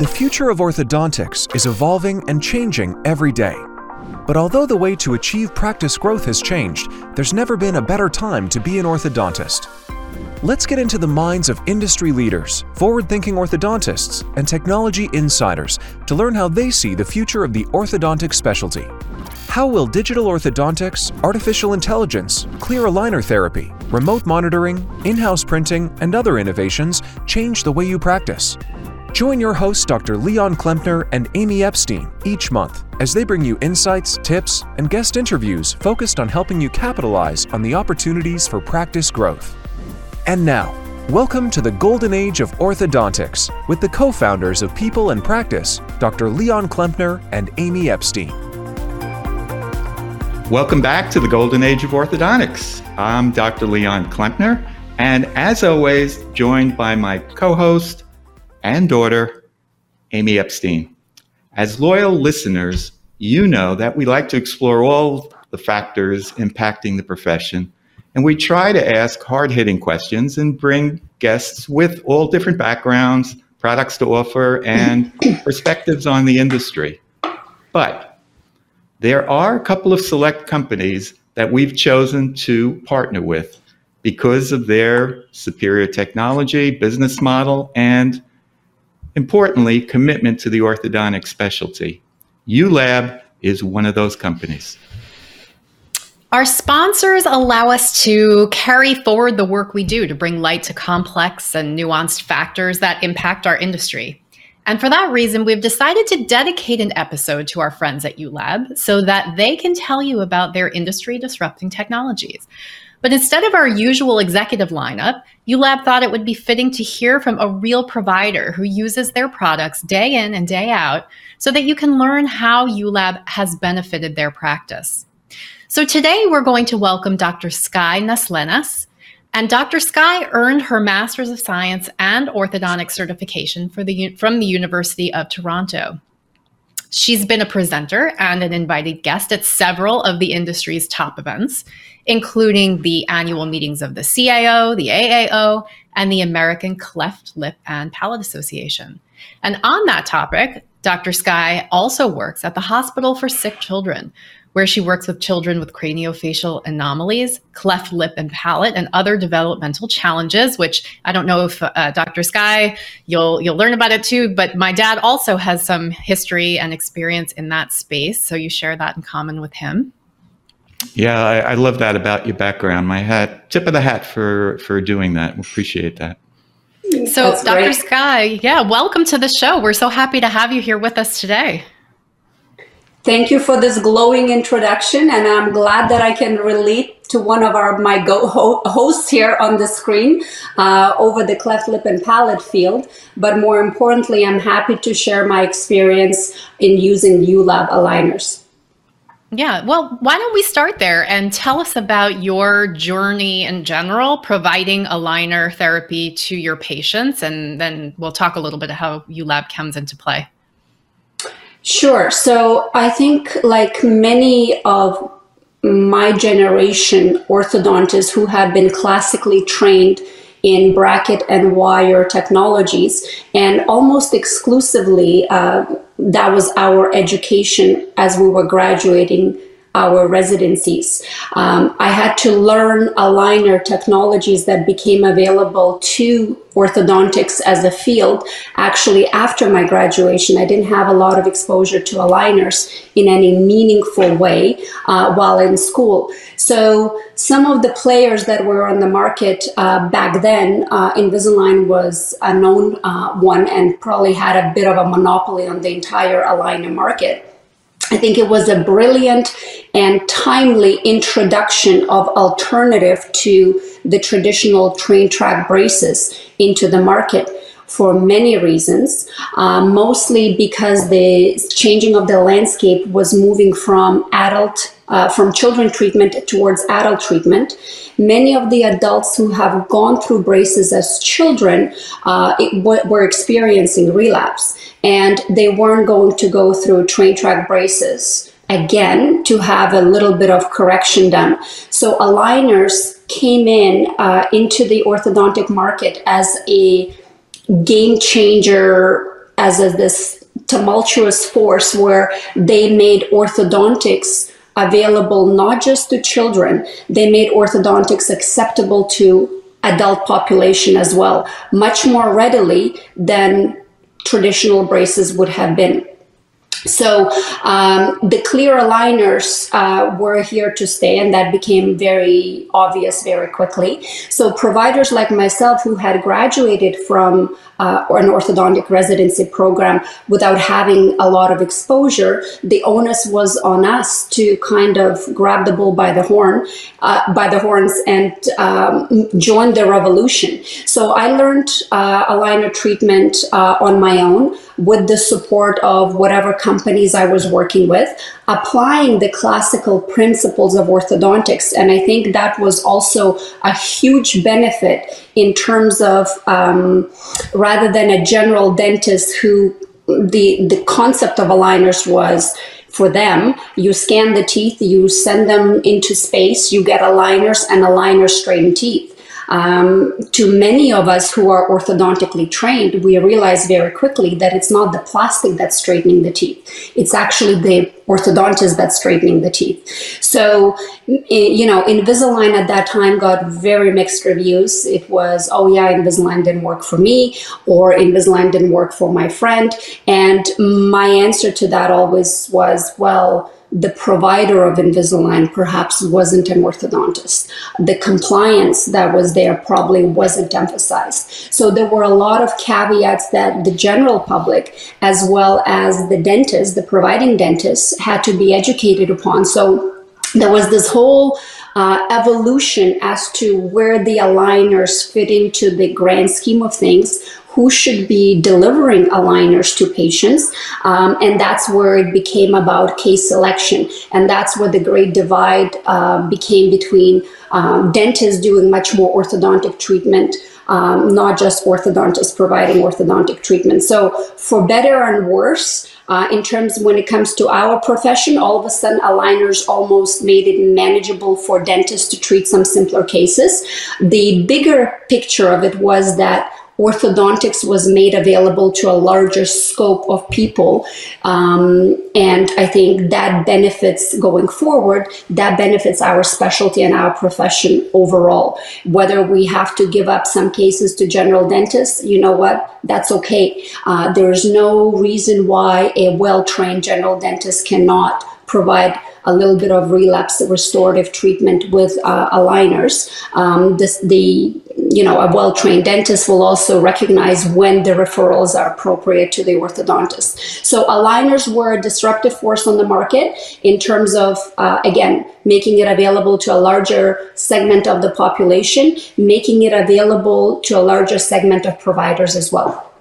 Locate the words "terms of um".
355.34-356.90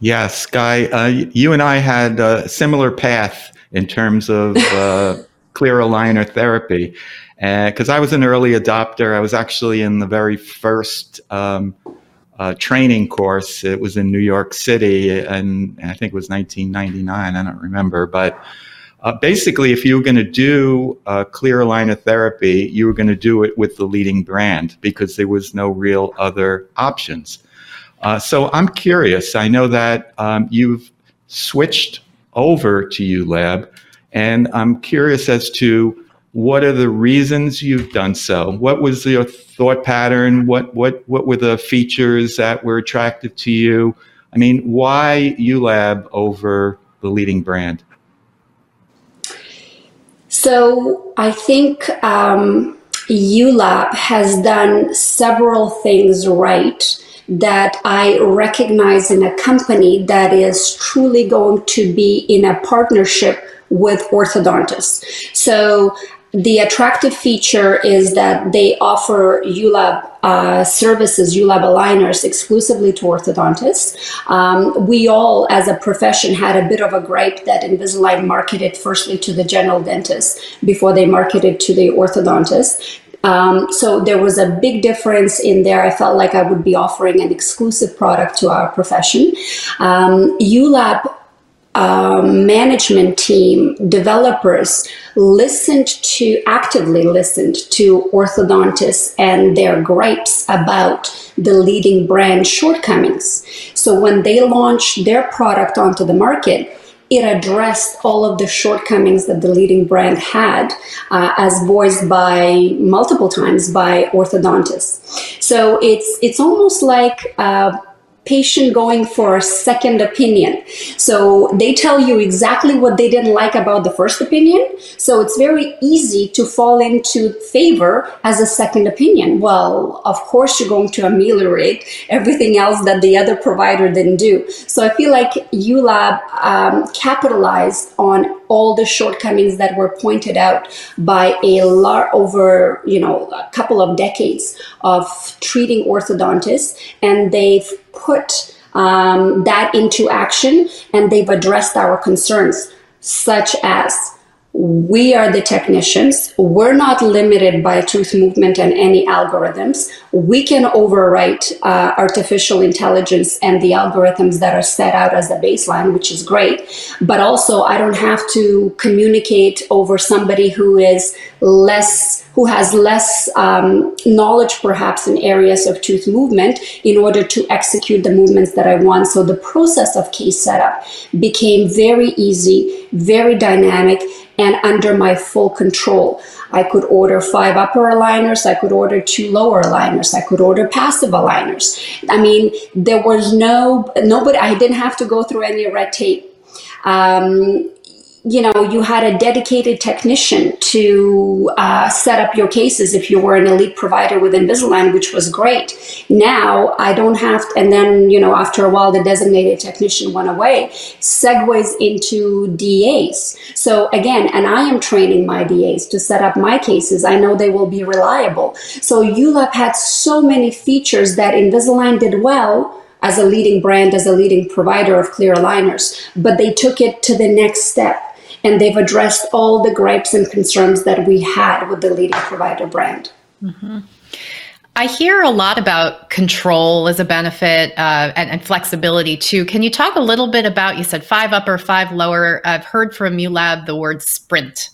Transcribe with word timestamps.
Yes, 0.00 0.38
Sky, 0.38 0.86
uh, 0.86 1.06
you 1.06 1.52
and 1.52 1.62
I 1.62 1.76
had 1.76 2.18
a 2.18 2.48
similar 2.48 2.90
path 2.90 3.56
in 3.72 3.86
terms 3.86 4.30
of 4.30 4.56
uh, 4.56 5.22
clear 5.52 5.78
aligner 5.78 6.28
therapy 6.28 6.96
because 7.40 7.88
I 7.88 7.98
was 7.98 8.12
an 8.12 8.22
early 8.22 8.52
adopter. 8.52 9.14
I 9.14 9.20
was 9.20 9.32
actually 9.32 9.80
in 9.80 9.98
the 9.98 10.06
very 10.06 10.36
first 10.36 11.20
um, 11.30 11.74
uh, 12.38 12.54
training 12.58 13.08
course. 13.08 13.64
It 13.64 13.80
was 13.80 13.96
in 13.96 14.12
New 14.12 14.18
York 14.18 14.52
City, 14.52 15.18
and 15.20 15.78
I 15.82 15.94
think 15.94 16.12
it 16.12 16.16
was 16.16 16.28
1999. 16.28 17.36
I 17.36 17.42
don't 17.42 17.60
remember, 17.60 18.06
but 18.06 18.38
uh, 19.02 19.12
basically, 19.12 19.72
if 19.72 19.84
you 19.86 19.96
were 19.96 20.02
going 20.02 20.16
to 20.16 20.24
do 20.24 20.98
uh, 21.06 21.24
clear 21.24 21.60
aligner 21.60 21.98
therapy, 21.98 22.68
you 22.70 22.86
were 22.86 22.92
going 22.92 23.06
to 23.06 23.16
do 23.16 23.42
it 23.42 23.56
with 23.56 23.76
the 23.76 23.86
leading 23.86 24.22
brand 24.22 24.76
because 24.82 25.16
there 25.16 25.28
was 25.28 25.54
no 25.54 25.68
real 25.68 26.12
other 26.18 26.68
options. 26.76 27.38
Uh, 28.02 28.18
so 28.18 28.50
I'm 28.52 28.68
curious. 28.68 29.34
I 29.34 29.48
know 29.48 29.66
that 29.68 30.12
um, 30.18 30.46
you've 30.50 30.90
switched 31.28 32.00
over 32.34 32.86
to 32.86 33.02
ULab, 33.02 33.70
and 34.12 34.48
I'm 34.52 34.80
curious 34.82 35.30
as 35.30 35.50
to 35.52 36.04
what 36.32 36.62
are 36.62 36.72
the 36.72 36.88
reasons 36.88 37.62
you've 37.62 37.90
done 37.90 38.14
so? 38.14 38.52
What 38.52 38.80
was 38.80 39.04
your 39.04 39.24
thought 39.24 39.82
pattern? 39.84 40.46
What 40.46 40.74
what 40.74 41.02
what 41.08 41.26
were 41.26 41.36
the 41.36 41.58
features 41.58 42.36
that 42.36 42.64
were 42.64 42.78
attractive 42.78 43.34
to 43.36 43.50
you? 43.50 43.96
I 44.32 44.38
mean, 44.38 44.70
why 44.70 45.34
ULab 45.38 46.06
over 46.12 46.78
the 47.00 47.08
leading 47.08 47.42
brand? 47.42 47.82
So 50.28 51.12
I 51.16 51.32
think 51.32 51.90
um, 52.04 52.78
ULab 53.08 53.92
has 53.94 54.40
done 54.42 54.94
several 54.94 55.70
things 55.70 56.28
right 56.28 56.96
that 57.28 57.76
I 57.84 58.18
recognize 58.18 59.10
in 59.10 59.24
a 59.24 59.34
company 59.36 60.04
that 60.06 60.32
is 60.32 60.76
truly 60.76 61.28
going 61.28 61.64
to 61.66 61.92
be 61.92 62.18
in 62.28 62.44
a 62.44 62.60
partnership 62.60 63.44
with 63.70 64.02
orthodontists. 64.10 65.04
So 65.34 65.96
the 66.32 66.58
attractive 66.58 67.14
feature 67.14 67.76
is 67.80 68.14
that 68.14 68.52
they 68.52 68.78
offer 68.78 69.42
ULAB 69.44 70.08
uh, 70.22 70.62
services, 70.64 71.34
ULAB 71.34 71.62
aligners, 71.62 72.24
exclusively 72.24 72.92
to 72.92 73.06
orthodontists. 73.06 73.96
Um, 74.30 74.86
we 74.86 75.08
all, 75.08 75.48
as 75.50 75.66
a 75.66 75.74
profession, 75.76 76.34
had 76.34 76.56
a 76.56 76.68
bit 76.68 76.80
of 76.80 76.92
a 76.92 77.00
gripe 77.00 77.44
that 77.46 77.64
Invisalign 77.64 78.26
marketed 78.26 78.76
firstly 78.76 79.18
to 79.18 79.32
the 79.32 79.42
general 79.42 79.82
dentist 79.82 80.58
before 80.64 80.92
they 80.92 81.06
marketed 81.06 81.58
to 81.60 81.74
the 81.74 81.88
orthodontist. 81.88 83.00
Um, 83.24 83.70
so 83.72 84.00
there 84.00 84.18
was 84.18 84.38
a 84.38 84.58
big 84.62 84.82
difference 84.82 85.40
in 85.40 85.64
there. 85.64 85.82
I 85.82 85.90
felt 85.90 86.16
like 86.16 86.34
I 86.34 86.42
would 86.42 86.62
be 86.62 86.74
offering 86.74 87.20
an 87.20 87.32
exclusive 87.32 87.96
product 87.96 88.38
to 88.38 88.50
our 88.50 88.70
profession. 88.70 89.32
Um, 89.78 90.38
ULAB 90.38 91.16
um, 91.74 92.46
management 92.46 93.18
team, 93.18 93.76
developers 93.88 94.88
listened 95.20 95.86
to, 95.86 96.42
actively 96.46 97.02
listened 97.02 97.56
to 97.70 98.08
orthodontists 98.12 99.14
and 99.18 99.56
their 99.56 99.82
gripes 99.82 100.44
about 100.48 101.08
the 101.36 101.52
leading 101.52 102.06
brand 102.06 102.46
shortcomings. 102.46 103.44
So 103.74 104.00
when 104.00 104.22
they 104.22 104.40
launched 104.40 105.04
their 105.04 105.24
product 105.24 105.76
onto 105.76 106.04
the 106.04 106.14
market, 106.14 106.76
it 107.10 107.24
addressed 107.24 107.98
all 108.04 108.24
of 108.24 108.38
the 108.38 108.46
shortcomings 108.46 109.26
that 109.26 109.40
the 109.40 109.48
leading 109.48 109.84
brand 109.84 110.16
had, 110.18 110.72
uh, 111.10 111.32
as 111.36 111.60
voiced 111.66 112.08
by 112.08 112.76
multiple 112.78 113.28
times 113.28 113.72
by 113.72 114.04
orthodontists. 114.12 115.42
So 115.42 115.80
it's 115.82 116.18
it's 116.22 116.38
almost 116.38 116.82
like 116.82 117.34
uh, 117.36 117.76
patient 118.30 118.72
going 118.72 119.04
for 119.16 119.36
a 119.36 119.42
second 119.42 120.00
opinion. 120.00 120.62
So 120.96 121.12
they 121.62 121.74
tell 121.74 121.98
you 122.08 122.18
exactly 122.18 122.74
what 122.78 122.96
they 122.96 123.08
didn't 123.14 123.34
like 123.34 123.56
about 123.62 123.82
the 123.84 123.94
first 124.00 124.20
opinion. 124.20 124.62
So 125.06 125.20
it's 125.20 125.36
very 125.36 125.66
easy 125.82 126.28
to 126.36 126.44
fall 126.56 126.78
into 126.90 127.32
favor 127.54 127.92
as 128.22 128.40
a 128.40 128.46
second 128.46 128.86
opinion. 128.86 129.40
Well, 129.40 130.00
of 130.04 130.16
course, 130.32 130.60
you're 130.60 130.74
going 130.76 130.90
to 130.96 131.06
ameliorate 131.06 131.84
everything 132.08 132.56
else 132.56 132.84
that 132.84 133.02
the 133.02 133.16
other 133.16 133.36
provider 133.36 133.90
didn't 133.92 134.18
do. 134.28 134.34
So 134.74 134.78
I 134.86 134.90
feel 134.94 135.10
like 135.10 135.32
ULAB 135.52 136.20
um, 136.52 136.86
capitalized 136.92 137.94
on 137.98 138.40
all 138.50 138.74
the 138.74 138.84
shortcomings 138.84 139.56
that 139.58 139.76
were 139.76 139.96
pointed 140.00 140.36
out 140.36 140.68
by 140.98 141.38
a 141.44 141.62
lot 141.62 142.08
over, 142.12 142.82
you 142.84 143.00
know, 143.00 143.30
a 143.30 143.48
couple 143.52 143.80
of 143.80 143.96
decades 143.96 144.60
of 144.80 145.06
treating 145.40 145.86
orthodontists, 145.86 146.76
and 147.00 147.32
they've 147.32 147.70
put 147.92 148.56
um, 148.74 149.44
that 149.44 149.74
into 149.74 150.08
action 150.08 150.68
and 150.92 151.10
they've 151.10 151.28
addressed 151.28 151.76
our 151.76 151.96
concerns, 151.96 152.72
such 153.00 153.56
as 153.62 154.18
we 154.52 155.14
are 155.14 155.30
the 155.30 155.40
technicians. 155.40 156.34
We're 156.36 156.72
not 156.72 157.02
limited 157.02 157.62
by 157.62 157.82
tooth 157.82 158.12
movement 158.14 158.58
and 158.58 158.72
any 158.72 159.06
algorithms. 159.06 159.90
We 160.12 160.44
can 160.44 160.64
overwrite 160.64 161.56
uh, 161.62 161.94
artificial 161.96 162.60
intelligence 162.60 163.38
and 163.38 163.62
the 163.62 163.72
algorithms 163.72 164.40
that 164.40 164.56
are 164.56 164.62
set 164.62 164.94
out 164.94 165.14
as 165.14 165.28
the 165.28 165.36
baseline, 165.36 165.92
which 165.94 166.10
is 166.10 166.24
great. 166.24 166.96
But 167.00 167.20
also, 167.20 167.62
I 167.62 167.78
don't 167.78 167.96
have 167.96 168.20
to 168.32 168.74
communicate 168.76 169.62
over 169.70 169.98
somebody 169.98 170.48
who 170.48 170.78
is 170.78 171.16
less 171.40 172.26
who 172.34 172.46
has 172.46 172.72
less 172.72 173.28
um, 173.34 173.94
knowledge 174.06 174.60
perhaps 174.60 175.08
in 175.08 175.18
areas 175.18 175.66
of 175.66 175.80
tooth 175.80 176.06
movement 176.06 176.60
in 176.84 176.96
order 176.96 177.24
to 177.24 177.44
execute 177.50 178.04
the 178.04 178.10
movements 178.10 178.52
that 178.52 178.68
I 178.68 178.76
want. 178.76 179.08
So 179.08 179.24
the 179.24 179.34
process 179.34 179.96
of 179.96 180.10
case 180.12 180.40
setup 180.40 180.84
became 181.18 181.68
very 181.68 182.10
easy, 182.10 182.86
very 182.92 183.36
dynamic, 183.36 184.00
and 184.40 184.56
under 184.64 184.96
my 184.96 185.14
full 185.14 185.50
control. 185.50 186.22
I 186.52 186.62
could 186.64 186.84
order 186.84 187.20
five 187.20 187.56
upper 187.56 187.90
aligners, 187.90 188.46
I 188.46 188.54
could 188.54 188.72
order 188.72 189.00
two 189.00 189.30
lower 189.30 189.62
aligners, 189.62 190.14
I 190.14 190.22
could 190.22 190.40
order 190.40 190.66
passive 190.66 191.10
aligners. 191.10 191.78
I 192.08 192.20
mean, 192.20 192.52
there 192.74 193.02
was 193.02 193.32
no, 193.32 193.92
nobody, 193.96 194.38
I 194.38 194.58
didn't 194.58 194.76
have 194.76 194.96
to 194.96 195.04
go 195.04 195.22
through 195.22 195.42
any 195.42 195.70
red 195.70 195.92
tape. 195.92 196.26
Um, 196.84 197.70
you 198.24 198.42
know, 198.42 198.52
you 198.70 198.82
had 198.82 199.02
a 199.02 199.16
dedicated 199.16 199.80
technician 199.80 200.54
to 200.58 201.50
uh, 201.56 201.88
set 201.88 202.20
up 202.20 202.34
your 202.34 202.48
cases 202.48 202.92
if 202.92 203.10
you 203.10 203.18
were 203.18 203.36
an 203.36 203.46
elite 203.46 203.76
provider 203.76 204.18
with 204.18 204.34
Invisalign, 204.34 204.92
which 204.92 205.14
was 205.14 205.30
great. 205.30 206.04
Now 206.10 206.74
I 206.78 206.92
don't 206.92 207.16
have, 207.16 207.40
to, 207.48 207.60
and 207.60 207.72
then, 207.72 208.10
you 208.10 208.20
know, 208.20 208.36
after 208.36 208.66
a 208.66 208.70
while, 208.70 208.92
the 208.92 209.02
designated 209.02 209.58
technician 209.58 210.12
went 210.12 210.28
away, 210.28 210.68
segues 211.00 211.74
into 211.80 212.54
DAs. 212.56 213.38
So 213.54 213.88
again, 213.88 214.28
and 214.34 214.46
I 214.46 214.62
am 214.62 214.80
training 214.80 215.24
my 215.24 215.44
DAs 215.44 215.86
to 215.88 215.98
set 215.98 216.20
up 216.20 216.36
my 216.36 216.58
cases. 216.58 217.04
I 217.04 217.18
know 217.18 217.34
they 217.34 217.50
will 217.50 217.68
be 217.68 217.84
reliable. 217.84 218.54
So 218.56 219.02
ULAB 219.02 219.54
had 219.54 219.72
so 219.72 220.20
many 220.20 220.50
features 220.50 221.16
that 221.16 221.32
Invisalign 221.32 221.98
did 221.98 222.22
well 222.22 222.76
as 223.02 223.18
a 223.18 223.24
leading 223.24 223.62
brand, 223.62 223.94
as 223.94 224.06
a 224.06 224.12
leading 224.12 224.48
provider 224.48 224.98
of 224.98 225.10
clear 225.10 225.34
aligners, 225.34 225.98
but 226.14 226.36
they 226.36 226.52
took 226.52 226.80
it 226.82 227.02
to 227.02 227.16
the 227.16 227.28
next 227.28 227.64
step 227.64 228.09
and 228.44 228.60
they've 228.60 228.76
addressed 228.76 229.26
all 229.32 229.62
the 229.62 229.72
gripes 229.72 230.14
and 230.14 230.30
concerns 230.30 230.84
that 230.84 231.06
we 231.06 231.20
had 231.20 231.68
with 231.68 231.80
the 231.80 231.90
leading 231.90 232.18
provider 232.20 232.66
brand. 232.66 233.12
Mm-hmm. 233.42 233.80
I 234.76 234.86
hear 234.86 235.20
a 235.22 235.30
lot 235.30 235.58
about 235.58 236.10
control 236.10 236.88
as 236.88 237.00
a 237.00 237.04
benefit 237.04 237.72
uh, 237.76 238.12
and, 238.16 238.30
and, 238.30 238.42
flexibility 238.42 239.16
too. 239.16 239.44
Can 239.44 239.62
you 239.62 239.70
talk 239.70 239.96
a 239.96 240.00
little 240.00 240.30
bit 240.30 240.46
about? 240.46 240.78
You 240.78 240.84
said 240.84 241.04
five 241.04 241.32
upper, 241.32 241.58
five 241.58 241.92
lower. 241.92 242.40
I've 242.46 242.64
heard 242.64 242.94
from 242.94 243.16
ULAB 243.16 243.66
the 243.66 243.76
word 243.76 244.02
sprint. 244.02 244.70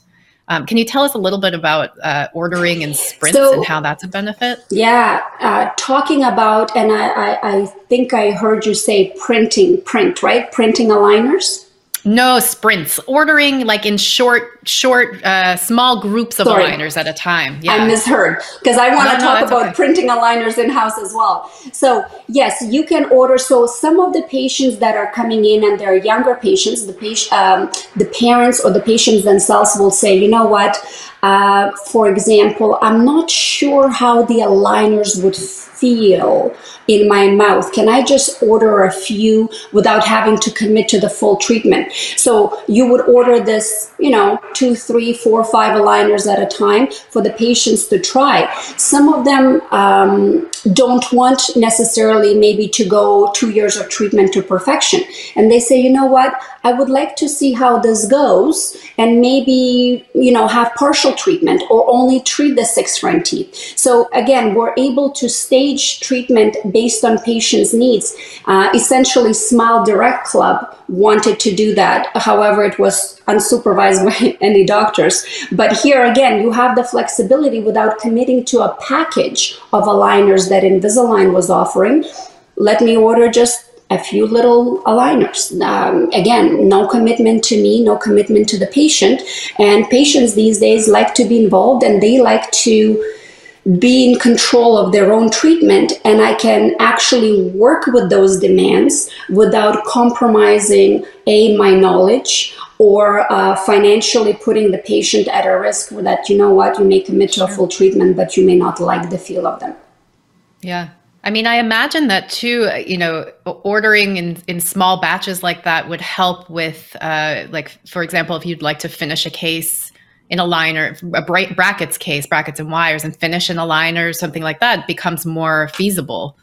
Um, 0.48 0.64
can 0.64 0.76
you 0.76 0.84
tell 0.84 1.02
us 1.02 1.14
a 1.14 1.18
little 1.18 1.40
bit 1.40 1.54
about 1.54 1.98
uh, 2.04 2.28
ordering 2.32 2.84
and 2.84 2.94
sprints 2.94 3.36
so, 3.36 3.54
and 3.54 3.64
how 3.64 3.80
that's 3.80 4.04
a 4.04 4.08
benefit? 4.08 4.60
Yeah, 4.70 5.24
uh, 5.40 5.70
talking 5.76 6.22
about, 6.22 6.76
and 6.76 6.92
I, 6.92 7.08
I, 7.08 7.38
I 7.42 7.66
think 7.88 8.14
I 8.14 8.30
heard 8.30 8.64
you 8.64 8.74
say 8.74 9.12
printing, 9.18 9.80
print, 9.82 10.22
right? 10.22 10.50
Printing 10.52 10.88
aligners. 10.88 11.65
No 12.06 12.38
sprints. 12.38 13.00
Ordering 13.08 13.66
like 13.66 13.84
in 13.84 13.98
short, 13.98 14.60
short, 14.64 15.22
uh, 15.24 15.56
small 15.56 16.00
groups 16.00 16.38
of 16.38 16.46
Sorry. 16.46 16.62
aligners 16.62 16.96
at 16.96 17.08
a 17.08 17.12
time. 17.12 17.58
Yeah. 17.62 17.72
I 17.72 17.86
misheard 17.86 18.38
because 18.60 18.78
I 18.78 18.94
want 18.94 19.10
to 19.10 19.18
no, 19.18 19.24
talk 19.24 19.40
no, 19.40 19.46
about 19.48 19.66
okay. 19.66 19.74
printing 19.74 20.08
aligners 20.08 20.56
in 20.56 20.70
house 20.70 20.96
as 20.98 21.12
well. 21.12 21.50
So 21.72 22.04
yes, 22.28 22.64
you 22.64 22.84
can 22.84 23.06
order. 23.06 23.38
So 23.38 23.66
some 23.66 23.98
of 23.98 24.12
the 24.12 24.22
patients 24.22 24.78
that 24.78 24.96
are 24.96 25.10
coming 25.10 25.44
in 25.44 25.64
and 25.64 25.80
they're 25.80 25.96
younger 25.96 26.36
patients, 26.36 26.86
the 26.86 26.92
patient, 26.92 27.32
um, 27.32 27.72
the 27.96 28.06
parents 28.06 28.64
or 28.64 28.70
the 28.70 28.80
patients 28.80 29.24
themselves 29.24 29.76
will 29.76 29.90
say, 29.90 30.16
you 30.16 30.28
know 30.28 30.46
what? 30.46 30.78
Uh, 31.22 31.70
for 31.90 32.08
example, 32.08 32.78
I'm 32.82 33.04
not 33.04 33.30
sure 33.30 33.88
how 33.88 34.22
the 34.24 34.40
aligners 34.40 35.22
would 35.22 35.36
feel 35.36 36.54
in 36.88 37.08
my 37.08 37.28
mouth? 37.28 37.72
Can 37.72 37.88
I 37.88 38.02
just 38.02 38.42
order 38.42 38.84
a 38.84 38.92
few 38.92 39.50
without 39.72 40.04
having 40.04 40.38
to 40.38 40.50
commit 40.50 40.88
to 40.88 41.00
the 41.00 41.10
full 41.10 41.36
treatment? 41.36 41.92
So 42.16 42.62
you 42.68 42.86
would 42.86 43.02
order 43.02 43.40
this, 43.40 43.92
you 43.98 44.10
know, 44.10 44.38
two, 44.54 44.74
three, 44.74 45.12
four, 45.12 45.44
five 45.44 45.76
aligners 45.76 46.30
at 46.32 46.40
a 46.40 46.46
time 46.46 46.88
for 47.10 47.22
the 47.22 47.30
patients 47.30 47.86
to 47.88 47.98
try. 47.98 48.52
Some 48.76 49.12
of 49.12 49.24
them 49.24 49.60
um, 49.70 50.48
don't 50.72 51.12
want 51.12 51.42
necessarily 51.56 52.34
maybe 52.34 52.68
to 52.68 52.84
go 52.88 53.30
two 53.34 53.50
years 53.50 53.76
of 53.76 53.88
treatment 53.88 54.32
to 54.34 54.42
perfection. 54.42 55.02
And 55.34 55.50
they 55.50 55.60
say, 55.60 55.80
you 55.80 55.90
know 55.90 56.06
what? 56.06 56.40
I 56.64 56.72
would 56.72 56.88
like 56.88 57.14
to 57.16 57.28
see 57.28 57.52
how 57.52 57.78
this 57.78 58.08
goes 58.08 58.76
and 58.98 59.20
maybe, 59.20 60.04
you 60.14 60.32
know, 60.32 60.48
have 60.48 60.74
partial 60.74 61.14
treatment 61.16 61.62
or 61.70 61.88
only 61.88 62.20
treat 62.20 62.56
the 62.56 62.64
six 62.64 62.98
front 62.98 63.26
teeth. 63.26 63.54
So 63.76 64.08
again, 64.12 64.54
we're 64.54 64.74
able 64.76 65.10
to 65.12 65.28
stage 65.28 66.00
treatment 66.00 66.56
based 66.72 67.04
on 67.04 67.18
patients' 67.18 67.72
needs. 67.72 68.14
Uh, 68.46 68.70
essentially, 68.74 69.32
Smile 69.32 69.84
Direct 69.84 70.26
Club 70.26 70.76
wanted 70.88 71.40
to 71.40 71.54
do 71.54 71.74
that. 71.74 72.08
However, 72.16 72.64
it 72.64 72.78
was 72.78 73.20
unsupervised 73.28 74.04
by 74.10 74.36
any 74.40 74.64
doctors. 74.64 75.24
But 75.52 75.78
here 75.78 76.04
again, 76.04 76.40
you 76.40 76.52
have 76.52 76.76
the 76.76 76.84
flexibility 76.84 77.60
without 77.60 77.98
committing 77.98 78.44
to 78.46 78.60
a 78.60 78.76
package 78.88 79.58
of 79.72 79.84
aligners 79.84 80.48
that 80.48 80.62
Invisalign 80.62 81.32
was 81.32 81.50
offering. 81.50 82.04
Let 82.56 82.80
me 82.80 82.96
order 82.96 83.30
just 83.30 83.64
a 83.90 83.98
few 83.98 84.26
little 84.26 84.82
aligners. 84.84 85.60
Um, 85.62 86.10
again, 86.12 86.68
no 86.68 86.88
commitment 86.88 87.44
to 87.44 87.62
me, 87.62 87.84
no 87.84 87.96
commitment 87.96 88.48
to 88.48 88.58
the 88.58 88.66
patient. 88.66 89.22
And 89.58 89.88
patients 89.88 90.34
these 90.34 90.58
days 90.58 90.88
like 90.88 91.14
to 91.14 91.24
be 91.24 91.44
involved 91.44 91.84
and 91.84 92.02
they 92.02 92.20
like 92.20 92.50
to 92.52 93.12
be 93.78 94.12
in 94.12 94.18
control 94.18 94.76
of 94.78 94.92
their 94.92 95.12
own 95.12 95.30
treatment. 95.30 95.92
And 96.04 96.20
I 96.20 96.34
can 96.34 96.74
actually 96.78 97.50
work 97.50 97.86
with 97.86 98.10
those 98.10 98.38
demands 98.38 99.10
without 99.28 99.84
compromising 99.84 101.04
A, 101.26 101.56
my 101.56 101.72
knowledge 101.74 102.56
or 102.78 103.30
uh, 103.32 103.56
financially 103.56 104.34
putting 104.34 104.70
the 104.70 104.78
patient 104.78 105.28
at 105.28 105.46
a 105.46 105.58
risk 105.58 105.90
that, 105.90 106.28
you 106.28 106.36
know 106.36 106.52
what, 106.52 106.78
you 106.78 106.84
may 106.84 107.00
commit 107.00 107.32
to 107.32 107.44
a 107.44 107.48
full 107.48 107.68
treatment, 107.68 108.16
but 108.16 108.36
you 108.36 108.44
may 108.44 108.56
not 108.56 108.80
like 108.80 109.10
the 109.10 109.18
feel 109.18 109.46
of 109.46 109.58
them. 109.60 109.74
Yeah, 110.60 110.90
I 111.26 111.30
mean, 111.30 111.44
I 111.44 111.56
imagine 111.56 112.06
that 112.06 112.28
too, 112.28 112.70
you 112.86 112.96
know, 112.96 113.28
ordering 113.44 114.16
in, 114.16 114.40
in 114.46 114.60
small 114.60 115.00
batches 115.00 115.42
like 115.42 115.64
that 115.64 115.88
would 115.88 116.00
help 116.00 116.48
with, 116.48 116.96
uh, 117.00 117.48
like, 117.50 117.76
for 117.84 118.04
example, 118.04 118.36
if 118.36 118.46
you'd 118.46 118.62
like 118.62 118.78
to 118.78 118.88
finish 118.88 119.26
a 119.26 119.30
case 119.30 119.90
in 120.30 120.38
a 120.38 120.44
liner, 120.44 120.96
a 121.14 121.22
bra- 121.22 121.52
brackets 121.52 121.98
case, 121.98 122.28
brackets 122.28 122.60
and 122.60 122.70
wires, 122.70 123.02
and 123.02 123.16
finish 123.16 123.50
in 123.50 123.58
a 123.58 123.66
liner, 123.66 124.12
something 124.12 124.44
like 124.44 124.60
that 124.60 124.86
becomes 124.86 125.26
more 125.26 125.66
feasible. 125.74 126.38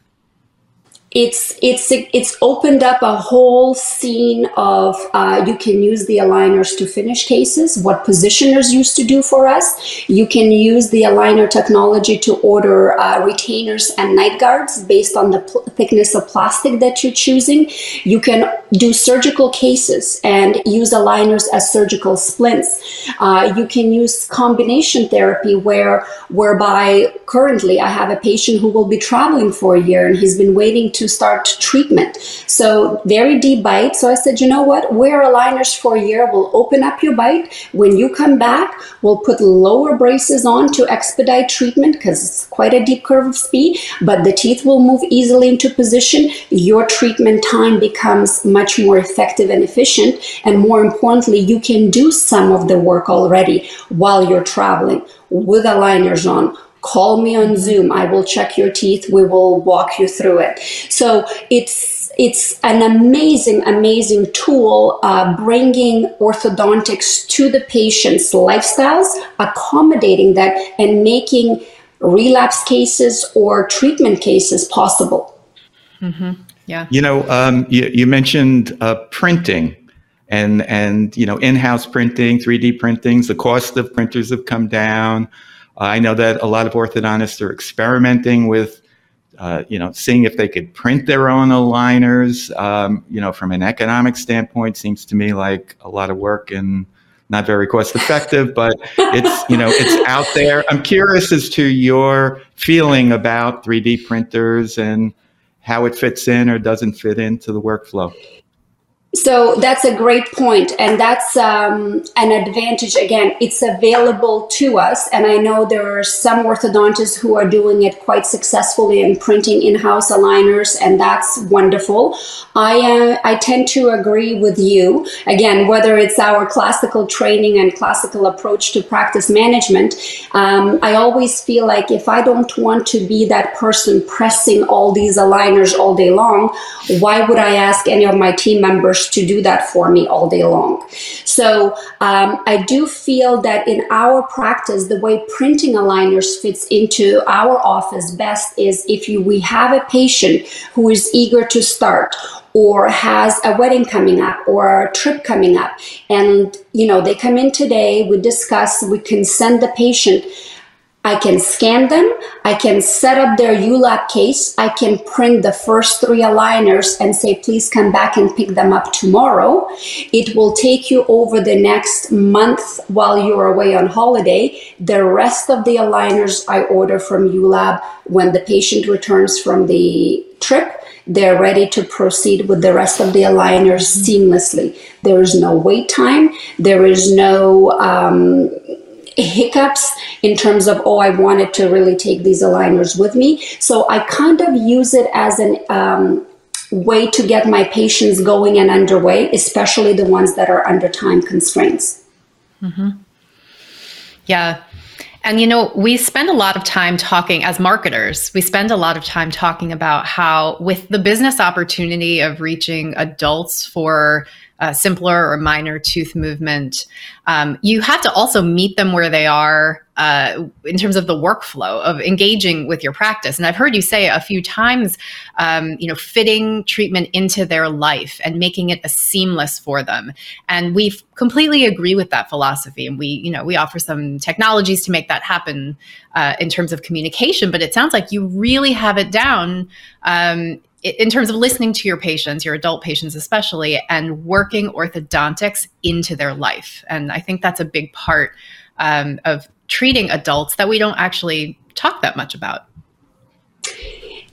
It's 1.16 1.58
it's 1.62 1.92
it's 1.92 2.38
opened 2.42 2.84
up 2.84 3.02
a 3.02 3.16
whole 3.16 3.76
scene 3.76 4.48
of 4.58 4.96
uh, 5.14 5.44
you 5.46 5.56
can 5.58 5.84
use 5.84 6.06
the 6.08 6.18
aligners 6.18 6.76
to 6.78 6.88
finish 6.88 7.28
cases 7.28 7.78
what 7.78 8.04
positioners 8.04 8.72
used 8.72 8.96
to 8.96 9.04
do 9.04 9.22
for 9.22 9.48
us. 9.48 10.10
You 10.10 10.26
can 10.26 10.52
use 10.52 10.90
the 10.90 11.04
aligner 11.04 11.50
technology 11.50 12.18
to 12.20 12.36
order 12.38 13.00
uh, 13.00 13.24
retainers 13.24 13.92
and 13.98 14.16
night 14.16 14.40
guards 14.40 14.84
based 14.84 15.16
on 15.16 15.32
the 15.32 15.40
pl- 15.40 15.64
thickness 15.76 16.16
of 16.16 16.28
plastic 16.28 16.80
that 16.80 17.04
you're 17.04 17.14
choosing. 17.14 17.70
You 18.04 18.20
can 18.20 18.52
do 18.72 18.92
surgical 18.92 19.50
cases 19.52 20.20
and 20.24 20.62
use 20.66 20.94
aligners 20.94 21.46
as 21.54 21.72
surgical 21.72 22.18
splints. 22.18 23.08
Uh, 23.20 23.54
you 23.56 23.68
can 23.68 23.94
use 23.94 24.26
combination 24.28 25.08
therapy 25.10 25.56
where 25.56 26.06
whereby 26.30 27.14
currently 27.26 27.80
i 27.80 27.88
have 27.88 28.10
a 28.10 28.16
patient 28.18 28.60
who 28.60 28.70
will 28.70 28.88
be 28.88 28.98
traveling 28.98 29.52
for 29.52 29.76
a 29.76 29.82
year 29.82 30.08
and 30.08 30.18
he's 30.18 30.38
been 30.38 30.54
waiting 30.54 30.92
to 30.92 31.03
to 31.04 31.10
start 31.10 31.58
treatment. 31.60 32.18
So 32.48 33.02
very 33.06 33.38
deep 33.38 33.62
bite. 33.62 33.96
So 33.98 34.10
I 34.10 34.16
said, 34.16 34.40
you 34.40 34.48
know 34.48 34.64
what? 34.64 34.94
Wear 34.94 35.22
aligners 35.24 35.78
for 35.78 35.98
a 35.98 36.02
year. 36.02 36.30
We'll 36.32 36.50
open 36.54 36.82
up 36.82 37.04
your 37.04 37.16
bite. 37.16 37.54
When 37.74 37.98
you 37.98 38.16
come 38.16 38.40
back, 38.40 38.82
we'll 39.02 39.18
put 39.18 39.42
lower 39.42 39.98
braces 39.98 40.46
on 40.46 40.72
to 40.74 40.88
expedite 40.88 41.50
treatment 41.50 41.94
because 41.98 42.24
it's 42.26 42.46
quite 42.48 42.74
a 42.74 42.86
deep 42.86 43.04
curve 43.04 43.28
of 43.28 43.36
Spee, 43.36 43.80
but 44.02 44.24
the 44.24 44.32
teeth 44.32 44.66
will 44.66 44.80
move 44.80 45.02
easily 45.10 45.50
into 45.50 45.70
position. 45.70 46.32
Your 46.50 46.88
treatment 46.88 47.44
time 47.52 47.80
becomes 47.82 48.46
much 48.46 48.80
more 48.80 48.98
effective 48.98 49.50
and 49.50 49.64
efficient. 49.64 50.24
And 50.46 50.60
more 50.60 50.82
importantly, 50.86 51.40
you 51.40 51.60
can 51.60 51.92
do 51.92 52.12
some 52.12 52.54
of 52.54 52.70
the 52.70 52.80
work 52.80 53.10
already 53.10 53.70
while 53.90 54.24
you're 54.30 54.44
traveling 54.56 55.06
with 55.30 55.66
aligners 55.66 56.30
on 56.30 56.56
call 56.84 57.22
me 57.22 57.36
on 57.36 57.58
zoom. 57.58 57.92
I 57.92 58.06
will 58.06 58.24
check 58.24 58.58
your 58.58 58.72
teeth. 58.72 59.10
We 59.12 59.24
will 59.24 59.62
walk 59.62 59.98
you 59.98 60.08
through 60.08 60.40
it. 60.40 60.60
So 60.90 61.26
it's 61.50 62.12
it's 62.20 62.60
an 62.62 62.84
amazing 62.84 63.64
amazing 63.64 64.32
tool 64.34 65.00
uh, 65.02 65.36
bringing 65.36 66.10
orthodontics 66.20 67.28
to 67.30 67.50
the 67.50 67.62
patient's 67.62 68.32
lifestyles 68.34 69.08
accommodating 69.40 70.36
that 70.36 70.56
and 70.78 71.04
making 71.04 71.66
relapse 72.00 72.64
cases 72.66 73.26
or 73.34 73.68
treatment 73.68 74.22
cases 74.22 74.66
possible. 74.66 75.40
Mm-hmm. 76.02 76.34
yeah. 76.66 76.86
You 76.92 77.02
know 77.02 77.28
um, 77.30 77.66
you, 77.70 77.90
you, 77.94 78.06
mentioned 78.06 78.78
uh, 78.82 78.96
printing 79.10 79.76
and 80.28 80.64
and 80.64 81.16
you 81.16 81.26
know 81.26 81.38
in-house 81.38 81.86
printing 81.86 82.40
3d 82.40 82.78
printings 82.80 83.28
the 83.28 83.36
cost 83.36 83.78
of 83.78 83.94
printers 83.94 84.30
have 84.32 84.46
come 84.46 84.68
down 84.68 85.30
I 85.78 86.00
know 86.00 86.14
that 86.16 86.42
a 86.42 86.46
lot 86.46 86.68
of 86.68 86.74
orthodontists 86.74 87.42
are 87.42 87.52
experimenting 87.52 88.48
with, 88.48 88.82
uh, 89.40 89.64
you 89.68 89.80
know, 89.80 89.92
seeing 89.92 90.24
if 90.24 90.38
they 90.38 90.48
could 90.48 90.74
print 90.74 91.08
their 91.08 91.30
own 91.30 91.50
aligners. 91.50 92.56
Um, 92.60 93.04
you 93.10 93.20
know, 93.20 93.34
from 93.34 93.52
an 93.52 93.64
economic 93.64 94.16
standpoint, 94.16 94.78
seems 94.78 95.06
to 95.06 95.16
me 95.16 95.34
like 95.34 95.76
a 95.82 95.90
lot 95.90 96.10
of 96.10 96.18
work 96.18 96.52
and 96.52 96.86
not 97.30 97.46
very 97.48 97.66
cost 97.66 97.96
effective. 97.96 98.54
But 98.54 98.76
it's 98.98 99.50
you 99.50 99.58
know 99.58 99.70
it's 99.70 100.08
out 100.08 100.28
there. 100.36 100.64
I'm 100.70 100.84
curious 100.84 101.32
as 101.32 101.50
to 101.52 101.64
your 101.64 102.42
feeling 102.56 103.12
about 103.12 103.66
3D 103.66 104.06
printers 104.06 104.78
and 104.78 105.14
how 105.62 105.86
it 105.86 105.96
fits 105.96 106.28
in 106.28 106.50
or 106.50 106.60
doesn't 106.60 106.94
fit 106.94 107.18
into 107.18 107.52
the 107.52 107.62
workflow. 107.62 108.14
So 109.16 109.56
that's 109.58 109.86
a 109.86 109.96
great 109.96 110.26
point, 110.32 110.72
and 110.80 111.00
that's 111.00 111.38
um, 111.38 112.04
an 112.16 112.32
advantage. 112.32 112.96
Again, 112.96 113.36
it's 113.40 113.62
available 113.62 114.48
to 114.54 114.80
us, 114.80 115.08
and 115.14 115.28
I 115.28 115.38
know 115.38 115.66
there 115.66 116.00
are 116.00 116.04
some 116.04 116.48
orthodontists 116.48 117.16
who 117.20 117.36
are 117.36 117.48
doing 117.48 117.84
it 117.84 118.00
quite 118.00 118.26
successfully 118.26 119.04
and 119.04 119.20
printing 119.20 119.62
in-house 119.62 120.12
aligners, 120.12 120.76
and 120.82 121.00
that's 121.00 121.38
wonderful. 121.52 122.18
I 122.56 122.80
uh, 122.80 123.18
I 123.24 123.36
tend 123.36 123.68
to 123.70 123.90
agree 123.90 124.40
with 124.40 124.58
you. 124.58 125.08
Again, 125.28 125.68
whether 125.68 125.96
it's 125.96 126.18
our 126.18 126.48
classical 126.48 127.06
training 127.06 127.60
and 127.60 127.76
classical 127.76 128.26
approach 128.26 128.74
to 128.74 128.82
practice 128.82 129.30
management, 129.30 129.94
um, 130.32 130.80
I 130.82 130.96
always 130.96 131.40
feel 131.40 131.68
like 131.68 131.92
if 131.92 132.10
I 132.10 132.24
don't 132.24 132.58
want 132.58 132.88
to 132.88 133.06
be 133.06 133.26
that 133.26 133.54
person 133.54 134.04
pressing 134.08 134.64
all 134.64 134.92
these 134.92 135.20
aligners 135.20 135.78
all 135.78 135.94
day 135.94 136.10
long, 136.10 136.50
why 137.00 137.22
would 137.22 137.38
I 137.38 137.58
ask 137.58 137.88
any 137.88 138.06
of 138.06 138.18
my 138.18 138.32
team 138.32 138.60
members? 138.60 139.03
To 139.12 139.26
do 139.26 139.42
that 139.42 139.68
for 139.70 139.90
me 139.90 140.08
all 140.08 140.30
day 140.30 140.44
long. 140.44 140.88
So 141.26 141.76
um, 142.02 142.44
I 142.46 142.64
do 142.68 142.88
feel 142.88 143.42
that 143.42 143.68
in 143.68 143.86
our 143.92 144.24
practice, 144.24 144.88
the 144.88 145.00
way 145.00 145.24
printing 145.36 145.74
aligners 145.74 146.40
fits 146.42 146.68
into 146.68 147.22
our 147.28 147.58
office 147.60 148.12
best 148.12 148.58
is 148.58 148.86
if 148.88 149.08
you 149.10 149.22
we 149.22 149.40
have 149.40 149.72
a 149.74 149.86
patient 149.86 150.48
who 150.74 150.90
is 150.90 151.10
eager 151.14 151.46
to 151.46 151.62
start 151.62 152.16
or 152.54 152.88
has 152.88 153.40
a 153.44 153.56
wedding 153.58 153.84
coming 153.84 154.22
up 154.22 154.38
or 154.48 154.84
a 154.84 154.92
trip 154.94 155.24
coming 155.24 155.58
up 155.58 155.72
and 156.10 156.58
you 156.74 156.86
know 156.86 157.02
they 157.02 157.16
come 157.16 157.38
in 157.38 157.52
today 157.52 158.08
we 158.08 158.20
discuss 158.20 158.84
we 158.84 159.00
can 159.00 159.26
send 159.26 159.62
the 159.62 159.72
patient 159.76 160.24
I 161.06 161.18
can 161.18 161.38
scan 161.38 161.90
them. 161.90 162.14
I 162.46 162.54
can 162.54 162.82
set 162.82 163.18
up 163.18 163.38
their 163.38 163.56
ULAB 163.56 164.08
case. 164.08 164.56
I 164.58 164.70
can 164.70 165.00
print 165.00 165.44
the 165.44 165.52
first 165.52 166.00
three 166.00 166.22
aligners 166.22 166.96
and 167.02 167.14
say, 167.14 167.36
please 167.36 167.70
come 167.70 167.92
back 167.92 168.16
and 168.16 168.34
pick 168.36 168.50
them 168.50 168.72
up 168.72 168.94
tomorrow. 168.94 169.68
It 170.14 170.34
will 170.34 170.54
take 170.54 170.90
you 170.90 171.06
over 171.10 171.42
the 171.42 171.62
next 171.62 172.12
month 172.12 172.80
while 172.88 173.18
you're 173.18 173.48
away 173.48 173.76
on 173.76 173.88
holiday. 173.88 174.58
The 174.80 175.04
rest 175.04 175.50
of 175.50 175.66
the 175.66 175.76
aligners 175.76 176.46
I 176.48 176.64
order 176.64 177.00
from 177.00 177.30
ULAB 177.30 177.84
when 178.06 178.32
the 178.32 178.40
patient 178.40 178.88
returns 178.88 179.38
from 179.40 179.68
the 179.68 180.26
trip. 180.40 180.80
They're 181.06 181.40
ready 181.40 181.68
to 181.70 181.84
proceed 181.84 182.48
with 182.48 182.62
the 182.62 182.74
rest 182.74 183.02
of 183.02 183.12
the 183.12 183.24
aligners 183.24 183.86
seamlessly. 184.04 184.78
There 185.02 185.22
is 185.22 185.38
no 185.38 185.54
wait 185.54 185.90
time. 185.90 186.30
There 186.58 186.86
is 186.86 187.14
no, 187.14 187.72
um, 187.72 188.50
hiccups 189.18 189.92
in 190.22 190.36
terms 190.36 190.68
of 190.68 190.82
oh 190.86 191.00
i 191.00 191.10
wanted 191.10 191.54
to 191.54 191.68
really 191.68 191.96
take 191.96 192.24
these 192.24 192.44
aligners 192.44 193.00
with 193.00 193.16
me 193.16 193.38
so 193.60 193.88
i 193.90 194.00
kind 194.00 194.42
of 194.42 194.56
use 194.56 194.94
it 194.94 195.10
as 195.14 195.40
an 195.40 195.58
um, 195.70 196.26
way 196.72 197.08
to 197.08 197.26
get 197.26 197.48
my 197.48 197.64
patients 197.66 198.22
going 198.22 198.58
and 198.58 198.70
underway 198.70 199.30
especially 199.32 199.94
the 199.94 200.06
ones 200.06 200.36
that 200.36 200.50
are 200.50 200.68
under 200.68 200.90
time 200.90 201.22
constraints 201.22 202.06
mm-hmm. 202.62 202.90
yeah 204.26 204.64
and 205.26 205.40
you 205.40 205.48
know, 205.48 205.72
we 205.74 205.96
spend 205.96 206.30
a 206.30 206.34
lot 206.34 206.58
of 206.58 206.66
time 206.66 206.98
talking 206.98 207.46
as 207.46 207.58
marketers. 207.58 208.30
We 208.34 208.42
spend 208.42 208.72
a 208.72 208.76
lot 208.76 208.98
of 208.98 209.06
time 209.06 209.32
talking 209.32 209.72
about 209.72 210.06
how, 210.06 210.58
with 210.60 210.90
the 210.90 211.00
business 211.00 211.40
opportunity 211.40 212.20
of 212.20 212.42
reaching 212.42 212.94
adults 212.98 213.66
for 213.66 214.28
uh, 214.60 214.74
simpler 214.74 215.30
or 215.30 215.38
minor 215.38 215.80
tooth 215.80 216.16
movement, 216.16 216.86
um, 217.28 217.58
you 217.62 217.82
have 217.82 218.02
to 218.02 218.12
also 218.14 218.42
meet 218.42 218.78
them 218.78 218.94
where 218.94 219.10
they 219.10 219.26
are 219.26 219.86
uh, 219.98 220.46
in 220.66 220.78
terms 220.78 220.96
of 220.96 221.06
the 221.06 221.14
workflow 221.14 221.82
of 221.84 222.00
engaging 222.02 222.68
with 222.68 222.84
your 222.84 222.94
practice. 222.94 223.38
And 223.38 223.46
I've 223.46 223.56
heard 223.56 223.76
you 223.76 223.82
say 223.82 224.08
a 224.08 224.20
few 224.20 224.42
times, 224.42 224.98
um, 225.38 225.76
you 225.80 225.88
know, 225.88 225.96
fitting 225.96 226.64
treatment 226.64 227.10
into 227.14 227.46
their 227.46 227.70
life 227.70 228.20
and 228.24 228.40
making 228.40 228.70
it 228.70 228.80
a 228.84 228.90
seamless 228.90 229.60
for 229.60 229.84
them. 229.84 230.14
And 230.50 230.74
we 230.74 230.94
completely 231.16 231.66
agree 231.66 231.94
with 231.94 232.10
that 232.10 232.30
philosophy. 232.30 232.88
And 232.88 232.98
we, 232.98 233.08
you 233.08 233.32
know, 233.32 233.44
we 233.44 233.56
offer 233.56 233.80
some 233.80 234.18
technologies 234.18 234.84
to 234.86 234.92
make 234.92 235.08
that 235.10 235.24
happen 235.24 235.78
uh, 236.16 236.36
in 236.40 236.50
terms 236.50 236.74
of 236.74 236.82
communication. 236.82 237.52
But 237.52 237.62
it 237.62 237.74
sounds 237.74 237.94
like 237.94 238.12
you 238.12 238.26
really 238.28 238.72
have 238.72 238.98
it 238.98 239.12
down. 239.12 239.70
Um, 240.04 240.60
in 240.84 241.10
terms 241.10 241.30
of 241.30 241.36
listening 241.36 241.74
to 241.74 241.88
your 241.88 241.98
patients, 241.98 242.44
your 242.44 242.54
adult 242.54 242.84
patients 242.84 243.16
especially, 243.16 243.82
and 243.90 244.26
working 244.26 244.70
orthodontics 244.70 245.68
into 245.82 246.16
their 246.16 246.34
life. 246.34 246.84
And 246.90 247.12
I 247.12 247.20
think 247.20 247.42
that's 247.42 247.60
a 247.60 247.66
big 247.66 247.94
part 247.94 248.34
um, 248.78 249.20
of 249.26 249.48
treating 249.68 250.10
adults 250.12 250.56
that 250.58 250.68
we 250.68 250.78
don't 250.78 250.98
actually 250.98 251.58
talk 251.76 252.02
that 252.02 252.16
much 252.16 252.36
about. 252.36 252.66